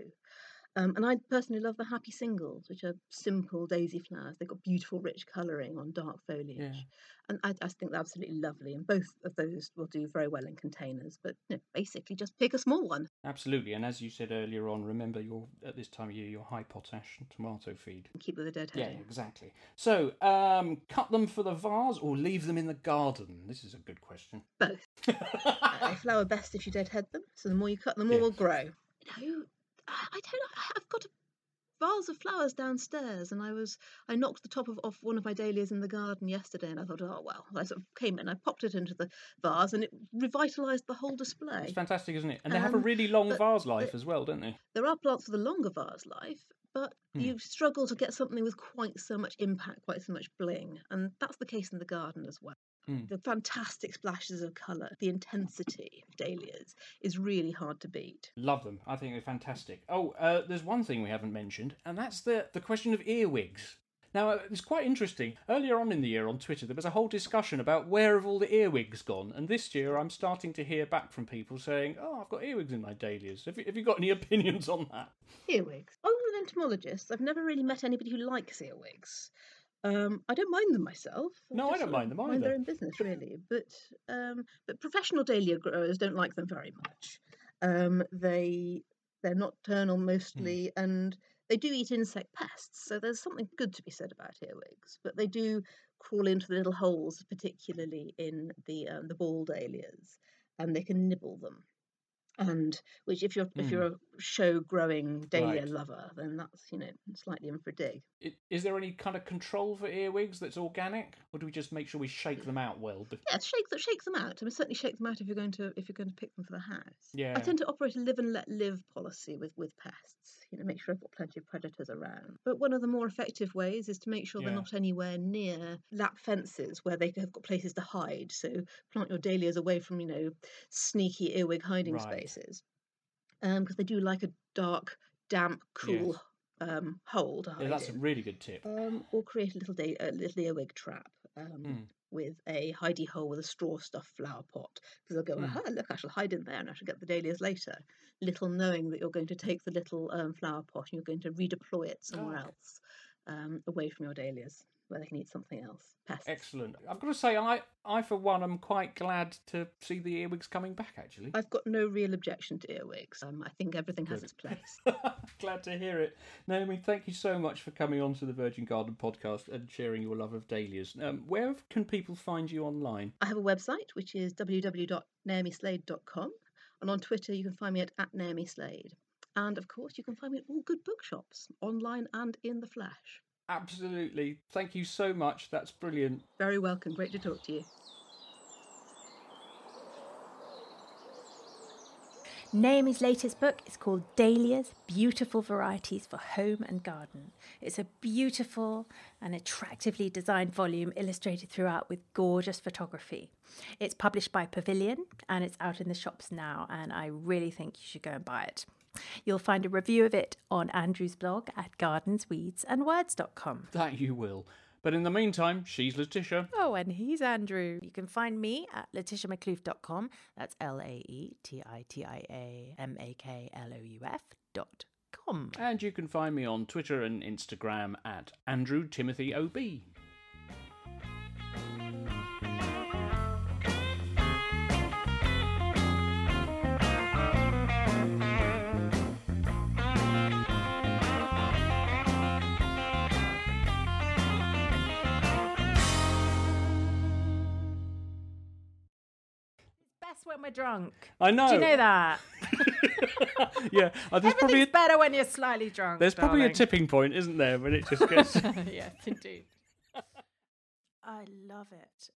Um, 0.75 0.95
and 0.97 1.05
I 1.05 1.17
personally 1.29 1.61
love 1.61 1.77
the 1.77 1.85
happy 1.85 2.11
singles, 2.11 2.65
which 2.69 2.83
are 2.85 2.95
simple 3.11 3.67
daisy 3.67 3.99
flowers. 3.99 4.37
They've 4.39 4.49
got 4.49 4.63
beautiful, 4.63 5.01
rich 5.01 5.27
colouring 5.27 5.77
on 5.77 5.93
dark 5.93 6.17
foliage, 6.27 6.87
and 7.29 7.39
I, 7.45 7.51
I 7.61 7.69
think 7.69 7.93
they're 7.93 8.01
absolutely 8.01 8.41
lovely. 8.41 8.73
And 8.73 8.87
both 8.87 9.07
of 9.27 9.37
those 9.37 9.71
will 9.77 9.87
do 9.87 10.09
very 10.09 10.29
well 10.29 10.47
in 10.47 10.57
containers. 10.57 11.19
But 11.23 11.37
you 11.49 11.57
know, 11.57 11.63
basically, 11.75 12.17
just 12.17 12.39
pick 12.39 12.55
a 12.55 12.59
small 12.59 12.89
one. 12.89 13.07
Absolutely, 13.25 13.75
and 13.75 13.85
as 13.85 14.01
you 14.01 14.09
said 14.09 14.33
earlier 14.33 14.69
on, 14.71 14.83
remember 14.83 15.21
your 15.21 15.47
at 15.67 15.77
this 15.77 15.89
time 15.89 16.09
of 16.09 16.15
year 16.15 16.29
your 16.29 16.45
high 16.45 16.63
potash 16.63 17.19
tomato 17.29 17.75
feed. 17.75 18.09
and 18.15 18.23
keep 18.23 18.39
with 18.39 18.47
the 18.47 18.53
dead 18.53 18.73
Yeah, 18.75 18.87
exactly. 19.07 19.53
So, 19.77 20.13
um, 20.23 20.79
cut 20.89 21.11
them 21.11 21.27
for 21.27 21.43
the 21.43 21.53
vase 21.55 21.99
or 21.99 22.17
leave 22.17 22.47
them 22.47 22.57
in 22.57 22.67
the 22.67 22.75
garden? 22.75 23.43
This 23.47 23.63
is 23.63 23.75
a 23.75 23.79
good 23.79 24.01
question. 24.01 24.43
Both. 24.59 24.89
Uh, 25.63 25.89
they 25.89 25.95
flower 25.97 26.25
best 26.25 26.55
if 26.55 26.67
you 26.67 26.73
deadhead 26.73 27.07
them. 27.13 27.23
So 27.35 27.49
the 27.49 27.55
more 27.55 27.69
you 27.69 27.79
cut, 27.79 27.97
them, 27.97 28.07
the 28.07 28.13
more 28.13 28.19
Yeah. 28.21 28.23
will 28.25 28.37
grow. 28.37 28.63
You 29.19 29.39
know, 29.39 29.45
I 29.89 30.07
I 30.13 30.21
don't 30.21 30.33
know. 30.41 30.63
I've 30.77 30.89
got 30.89 31.05
a 31.05 31.09
vase 31.81 32.09
of 32.09 32.19
flowers 32.19 32.55
downstairs, 32.55 33.33
and 33.33 33.43
I 33.43 33.53
was 33.53 33.79
I 34.09 34.17
knocked 34.17 34.43
the 34.43 34.49
top 34.49 34.69
of 34.69 34.81
off 34.85 34.99
one 35.03 35.19
of 35.19 35.25
my 35.25 35.33
dahlias 35.35 35.73
in 35.73 35.81
the 35.81 35.89
garden 35.89 36.29
yesterday, 36.29 36.71
and 36.71 36.81
I 36.81 36.85
thought, 36.85 37.03
oh 37.03 37.23
well. 37.25 37.47
I 37.57 37.65
sort 37.65 37.81
of 37.81 37.87
came 37.97 38.19
in, 38.19 38.29
I 38.29 38.35
popped 38.35 38.65
it 38.65 38.75
into 38.75 38.95
the 38.95 39.09
vase, 39.43 39.73
and 39.73 39.85
it 39.85 39.91
revitalised 40.15 40.87
the 40.87 40.95
whole 40.95 41.17
display. 41.17 41.65
It's 41.65 41.73
fantastic, 41.73 42.17
isn't 42.17 42.31
it? 42.31 42.41
And 42.45 42.53
they 42.53 42.59
have 42.61 42.75
a 42.75 42.79
Um, 42.79 42.83
really 42.83 43.09
long 43.09 43.37
vase 43.37 43.67
life 43.67 43.91
the- 43.93 43.97
as 43.97 44.05
well, 44.05 44.25
don't 44.25 44.41
they? 44.41 44.59
There 44.75 44.87
are 44.87 44.97
plants 44.97 45.29
with 45.29 45.41
a 45.41 45.43
longer 45.45 45.71
vase 45.71 46.07
life, 46.07 46.45
but 46.73 46.95
Hmm. 47.15 47.21
you 47.21 47.39
struggle 47.39 47.87
to 47.89 47.95
get 47.97 48.15
something 48.15 48.43
with 48.45 48.57
quite 48.57 48.99
so 49.01 49.19
much 49.19 49.37
impact, 49.39 49.83
quite 49.83 50.03
so 50.03 50.13
much 50.13 50.29
bling, 50.39 50.81
and 50.91 51.13
that's 51.21 51.37
the 51.39 51.47
case 51.47 51.73
in 51.73 51.79
the 51.79 51.85
garden 51.85 52.25
as 52.27 52.41
well. 52.41 52.57
Hmm. 52.87 53.01
The 53.09 53.19
fantastic 53.19 53.95
splashes 53.95 54.43
of 54.43 54.55
colour, 54.55 54.97
the 54.99 55.09
intensity 55.09 56.03
of 56.09 56.17
dahlias 56.17 56.75
is 57.01 57.19
really 57.19 57.53
hard 57.53 57.81
to 57.81 57.89
beat. 57.89 58.33
Love 58.37 58.65
them. 58.65 58.81
I 58.87 58.97
think 58.97 59.15
they're 59.15 59.21
fantastic. 59.21 59.83
Oh, 59.89 60.15
uh, 60.19 60.43
there's 60.49 60.65
one 60.65 60.83
thing 60.83 61.03
we 61.03 61.11
haven't 61.11 61.33
mentioned, 61.33 61.77
and 61.87 61.97
that's 61.97 62.21
the 62.21 62.47
the 62.53 62.61
question 62.61 62.93
of 62.93 63.07
earwigs. 63.07 63.77
Now, 64.15 64.31
uh, 64.31 64.39
it's 64.51 64.61
quite 64.61 64.85
interesting. 64.85 65.35
Earlier 65.49 65.81
on 65.81 65.91
in 65.91 66.03
the 66.03 66.09
year 66.09 66.29
on 66.29 66.39
Twitter, 66.39 66.67
there 66.67 66.77
was 66.77 66.85
a 66.85 66.91
whole 66.91 67.09
discussion 67.09 67.61
about 67.61 67.89
where 67.89 68.17
have 68.17 68.27
all 68.27 68.39
the 68.39 68.55
earwigs 68.55 69.01
gone. 69.01 69.33
And 69.35 69.49
this 69.49 69.75
year, 69.75 69.97
I'm 69.97 70.11
starting 70.11 70.53
to 70.55 70.65
hear 70.65 70.85
back 70.85 71.13
from 71.13 71.25
people 71.25 71.59
saying, 71.59 71.97
"Oh, 72.01 72.21
I've 72.21 72.29
got 72.29 72.45
earwigs 72.45 72.73
in 72.73 72.83
my 72.83 72.93
dahlias." 72.93 73.45
Have 73.47 73.57
you, 73.59 73.65
have 73.65 73.77
you 73.77 73.85
got 73.85 73.99
any 73.99 74.11
opinions 74.19 74.69
on 74.69 74.89
that? 74.93 75.13
Earwigs. 75.49 75.95
Other 76.05 76.15
than 76.33 76.41
entomologists, 76.41 77.11
I've 77.11 77.21
never 77.21 77.43
really 77.45 77.63
met 77.63 77.85
anybody 77.85 78.11
who 78.11 78.19
likes 78.19 78.61
earwigs. 78.61 79.31
Um, 79.85 80.25
I 80.29 80.35
don't 80.35 80.51
mind 80.51 80.75
them 80.75 80.85
myself. 80.85 81.33
No, 81.51 81.71
I 81.71 81.79
don't 81.79 81.93
mind 81.93 82.11
them 82.11 82.19
either. 82.19 82.31
Mind 82.31 82.43
their 82.45 82.53
own 82.55 82.65
business, 82.65 83.01
really. 83.01 83.37
But 83.37 83.75
um, 84.09 84.45
but 84.67 84.81
professional 84.81 85.25
dahlia 85.25 85.59
growers 85.59 85.99
don't 85.99 86.15
like 86.15 86.35
them 86.35 86.47
very 86.49 86.71
much. 86.71 87.21
Um, 87.63 88.05
they 88.13 88.85
they're 89.23 89.35
nocturnal 89.35 89.99
Hmm. 90.35 90.55
mostly, 90.55 90.73
and 90.77 91.17
they 91.49 91.57
do 91.57 91.73
eat 91.73 91.91
insect 91.91 92.33
pests. 92.33 92.85
So 92.87 93.01
there's 93.01 93.21
something 93.23 93.49
good 93.57 93.75
to 93.75 93.83
be 93.83 93.91
said 93.91 94.13
about 94.13 94.43
earwigs. 94.43 94.99
But 95.03 95.17
they 95.17 95.27
do 95.27 95.63
crawl 95.99 96.27
into 96.29 96.47
the 96.49 96.55
little 96.55 96.73
holes, 96.73 97.25
particularly 97.29 98.15
in 98.19 98.53
the 98.67 98.89
um, 98.89 99.09
the 99.09 99.15
ball 99.17 99.45
dahlias, 99.45 100.19
and 100.59 100.77
they 100.77 100.85
can 100.85 101.09
nibble 101.09 101.39
them. 101.39 101.65
And 102.39 102.81
which, 103.07 103.23
if 103.23 103.37
you're 103.37 103.51
if 103.59 103.71
Hmm. 103.71 103.73
you're 103.73 103.87
a 103.95 103.99
show 104.19 104.61
growing 104.61 105.21
dahlia 105.29 105.67
Right. 105.67 105.67
lover, 105.67 106.11
then 106.17 106.37
that's 106.37 106.71
you 106.73 106.79
know 106.79 106.91
slightly 107.15 107.49
in 107.49 107.59
for 107.59 107.71
a 107.71 107.75
dig. 107.75 108.03
Is 108.51 108.63
there 108.63 108.77
any 108.79 108.93
kind 108.93 109.17
of 109.17 109.25
control 109.25 109.77
for 109.77 109.87
earwigs 109.89 110.39
that's 110.41 110.57
organic, 110.57 111.19
or 111.33 111.39
do 111.41 111.47
we 111.47 111.53
just 111.53 111.73
make 111.73 111.89
sure 111.89 112.01
we 112.01 112.09
shake 112.09 112.45
them 112.45 112.57
out 112.57 112.79
well? 112.79 113.07
Yeah, 113.31 113.39
shake 113.39 113.69
them, 113.69 113.79
shake 113.79 114.03
them 114.05 114.15
out. 114.17 114.43
I 114.43 114.45
mean, 114.45 114.51
certainly 114.51 114.75
shake 114.75 114.99
them 114.99 115.07
out 115.07 115.21
if 115.21 115.27
you're 115.27 115.37
going 115.37 115.53
to 115.53 115.73
if 115.77 115.89
you're 115.89 115.95
going 115.95 116.09
to 116.09 116.15
pick 116.15 116.35
them 116.35 116.45
for 116.45 116.53
the 116.53 116.59
house. 116.59 117.15
Yeah. 117.15 117.35
I 117.35 117.41
tend 117.41 117.59
to 117.59 117.67
operate 117.67 117.97
a 117.97 118.01
live 118.01 118.19
and 118.19 118.33
let 118.33 118.49
live 118.49 118.81
policy 118.93 119.37
with 119.37 119.53
with 119.57 119.77
pests. 119.77 120.45
You 120.51 120.59
know, 120.59 120.65
make 120.65 120.81
sure 120.81 120.93
I've 120.95 121.01
got 121.01 121.13
plenty 121.13 121.39
of 121.41 121.47
predators 121.47 121.89
around. 121.89 122.39
But 122.45 122.59
one 122.59 122.73
of 122.73 122.81
the 122.81 122.87
more 122.89 123.07
effective 123.07 123.55
ways 123.55 123.89
is 123.89 123.99
to 124.01 124.11
make 124.11 124.27
sure 124.29 124.43
they're 124.43 124.53
not 124.53 124.73
anywhere 124.75 125.19
near 125.19 125.79
lap 125.93 126.19
fences 126.19 126.81
where 126.85 126.97
they 126.97 127.13
have 127.17 127.33
got 127.33 127.45
places 127.45 127.75
to 127.75 127.81
hide. 127.81 128.33
So 128.33 128.51
plant 128.93 129.11
your 129.11 129.19
dahlias 129.19 129.57
away 129.57 129.81
from 129.81 130.01
you 130.01 130.07
know 130.07 130.31
sneaky 130.71 131.37
earwig 131.39 131.63
hiding 131.63 131.99
Right. 131.99 132.01
spaces, 132.01 132.63
because 133.43 133.77
they 133.77 133.85
do 133.85 134.01
like 134.01 134.23
a 134.23 134.33
dark, 134.55 134.97
damp, 135.29 135.63
cool 135.75 136.17
um, 136.61 137.01
hole 137.07 137.43
to 137.43 137.51
hide 137.51 137.65
Yeah, 137.65 137.71
that's 137.71 137.89
a 137.89 137.93
really 137.95 138.23
good 138.23 138.41
tip. 138.41 138.65
um, 138.65 139.05
or 139.13 139.23
create 139.23 139.55
a 139.55 139.59
little 139.59 139.75
day, 139.75 139.97
a 140.01 140.13
little 140.13 140.43
earwig 140.43 140.73
trap 140.75 141.11
um, 141.37 141.63
Mm. 141.63 141.87
with 142.11 142.37
a 142.47 142.73
hidey 142.75 143.09
hole 143.09 143.29
with 143.29 143.39
a 143.39 143.43
straw 143.43 143.79
stuffed 143.79 144.13
flower 144.17 144.43
pot. 144.53 144.79
Because 145.03 145.17
they'll 145.25 145.37
go, 145.37 145.41
Mm. 145.43 145.45
aha, 145.45 145.63
look, 145.71 145.87
I 145.91 145.97
shall 145.97 146.11
hide 146.11 146.33
in 146.33 146.45
there 146.45 146.61
and 146.61 146.71
I 146.71 146.75
shall 146.75 146.87
get 146.87 147.01
the 147.01 147.07
dahlias 147.07 147.41
later. 147.41 147.75
Little 148.21 148.49
knowing 148.49 148.91
that 148.91 149.01
you're 149.01 149.11
going 149.11 149.27
to 149.29 149.35
take 149.35 149.65
the 149.65 149.73
little 149.73 150.11
um, 150.13 150.35
flower 150.35 150.63
pot 150.63 150.89
and 150.93 150.99
you're 150.99 151.03
going 151.03 151.21
to 151.23 151.33
redeploy 151.33 151.89
it 151.89 152.05
somewhere 152.05 152.37
Oh. 152.37 152.45
else, 152.47 152.81
um, 153.27 153.63
away 153.67 153.89
from 153.91 154.05
your 154.05 154.15
dahlias, 154.15 154.65
where 154.93 155.01
they 155.01 155.07
can 155.07 155.17
eat 155.17 155.29
something 155.31 155.61
else. 155.65 155.97
Pests. 156.07 156.29
Excellent. 156.29 156.77
I've 156.89 157.01
got 157.01 157.07
to 157.07 157.15
say, 157.15 157.37
I, 157.37 157.63
I 157.85 158.03
for 158.03 158.17
one, 158.17 158.43
am 158.43 158.59
quite 158.59 158.95
glad 158.95 159.39
to 159.47 159.67
see 159.81 160.01
the 160.01 160.17
earwigs 160.21 160.47
coming 160.47 160.75
back. 160.75 160.93
Actually, 160.99 161.31
I've 161.33 161.49
got 161.49 161.67
no 161.67 161.87
real 161.87 162.13
objection 162.13 162.59
to 162.59 162.71
earwigs. 162.79 163.23
Um, 163.23 163.43
I 163.47 163.51
think 163.57 163.75
everything 163.75 164.05
has 164.07 164.23
its 164.23 164.35
place. 164.35 164.81
glad 165.41 165.63
to 165.65 165.79
hear 165.79 166.01
it. 166.01 166.17
Naomi, 166.47 166.77
thank 166.77 167.07
you 167.07 167.15
so 167.15 167.39
much 167.39 167.63
for 167.63 167.71
coming 167.71 168.03
on 168.03 168.13
to 168.15 168.27
the 168.27 168.35
Virgin 168.35 168.67
Garden 168.67 168.95
podcast 169.01 169.49
and 169.49 169.71
sharing 169.71 170.03
your 170.03 170.17
love 170.17 170.35
of 170.35 170.47
dahlias. 170.47 170.95
Um, 171.01 171.23
where 171.27 171.55
can 171.71 171.87
people 171.87 172.15
find 172.15 172.51
you 172.51 172.65
online? 172.65 173.15
I 173.23 173.27
have 173.27 173.39
a 173.39 173.43
website 173.43 173.91
which 173.95 174.15
is 174.15 174.35
www.naomislade.com, 174.35 176.33
and 176.83 176.91
on 176.91 177.01
Twitter 177.01 177.33
you 177.33 177.45
can 177.45 177.55
find 177.55 177.73
me 177.75 177.81
at, 177.81 177.93
at 177.99 178.13
Naomi 178.13 178.45
Slade. 178.45 178.93
And 179.35 179.57
of 179.57 179.67
course, 179.67 179.97
you 179.97 180.05
can 180.05 180.17
find 180.17 180.35
me 180.35 180.41
at 180.41 180.45
all 180.49 180.61
good 180.67 180.85
bookshops, 180.85 181.49
online 181.63 182.07
and 182.13 182.37
in 182.45 182.61
the 182.61 182.67
flesh. 182.67 183.23
Absolutely. 183.49 184.39
Thank 184.51 184.75
you 184.75 184.85
so 184.85 185.13
much. 185.13 185.51
That's 185.51 185.71
brilliant. 185.71 186.23
Very 186.39 186.59
welcome. 186.59 186.95
Great 186.95 187.13
to 187.13 187.19
talk 187.19 187.43
to 187.45 187.53
you. 187.53 187.65
Naomi's 192.55 193.01
latest 193.01 193.41
book 193.41 193.63
is 193.67 193.79
called 193.79 194.03
Dahlias 194.15 194.73
Beautiful 194.87 195.41
Varieties 195.41 196.07
for 196.07 196.19
Home 196.19 196.63
and 196.69 196.83
Garden. 196.83 197.33
It's 197.63 197.79
a 197.79 197.87
beautiful 198.03 198.87
and 199.23 199.35
attractively 199.35 200.11
designed 200.11 200.53
volume 200.53 200.93
illustrated 200.95 201.49
throughout 201.49 201.89
with 201.89 202.01
gorgeous 202.13 202.61
photography. 202.61 203.31
It's 203.81 203.95
published 203.95 204.33
by 204.33 204.45
Pavilion 204.45 205.07
and 205.31 205.43
it's 205.43 205.57
out 205.61 205.81
in 205.81 205.89
the 205.89 205.95
shops 205.95 206.31
now, 206.31 206.67
and 206.69 206.93
I 206.93 207.07
really 207.07 207.51
think 207.51 207.79
you 207.79 207.87
should 207.87 208.03
go 208.03 208.11
and 208.11 208.25
buy 208.25 208.43
it. 208.43 208.67
You'll 209.25 209.39
find 209.39 209.65
a 209.65 209.69
review 209.69 210.05
of 210.05 210.15
it 210.15 210.37
on 210.51 210.71
Andrew's 210.71 211.15
blog 211.17 211.49
at 211.57 211.77
gardensweedsandwords.com. 211.79 213.69
That 213.73 214.01
you 214.01 214.15
will. 214.15 214.47
But 214.83 214.95
in 214.95 215.05
the 215.05 215.11
meantime, 215.11 215.65
she's 215.65 215.97
Laetitia. 215.97 216.49
Oh, 216.55 216.75
and 216.75 216.93
he's 216.93 217.23
Andrew. 217.23 217.79
You 217.83 217.91
can 217.91 218.09
find 218.09 218.41
me 218.41 218.67
at 218.75 218.89
laetitiamaklouf.com. 218.95 220.11
That's 220.37 220.57
L 220.61 220.81
A 220.81 221.05
E 221.09 221.37
T 221.45 221.63
I 221.65 221.85
T 221.89 222.05
I 222.05 222.25
A 222.29 222.75
M 222.79 222.97
A 222.99 223.15
K 223.17 223.49
L 223.55 223.71
O 223.73 223.81
U 223.81 224.01
F 224.05 224.23
dot 224.53 224.85
com. 225.13 225.53
And 225.57 225.81
you 225.81 225.93
can 225.93 226.09
find 226.09 226.35
me 226.35 226.45
on 226.45 226.67
Twitter 226.67 227.03
and 227.03 227.23
Instagram 227.23 227.95
at 228.05 228.33
Andrew 228.47 228.89
Timothy 228.89 229.33
OB. 229.33 229.57
When 250.33 250.43
we're 250.43 250.51
drunk. 250.51 250.95
I 251.21 251.31
know. 251.31 251.49
Do 251.49 251.55
you 251.55 251.61
know 251.61 251.77
that? 251.77 252.21
yeah, 253.73 253.91
uh, 254.11 254.19
there's 254.19 254.35
probably 254.35 254.63
a, 254.63 254.67
better 254.67 254.99
when 254.99 255.15
you're 255.15 255.25
slightly 255.25 255.71
drunk. 255.71 256.01
there's 256.01 256.15
probably 256.15 256.45
a 256.45 256.51
tipping 256.51 256.87
point, 256.87 257.15
isn't 257.15 257.37
there, 257.37 257.59
when 257.59 257.75
it 257.75 257.87
just 257.89 258.09
gets. 258.09 258.35
yes, 258.71 258.95
indeed. 259.07 259.45
I 261.05 261.25
love 261.47 261.69
it. 261.73 262.11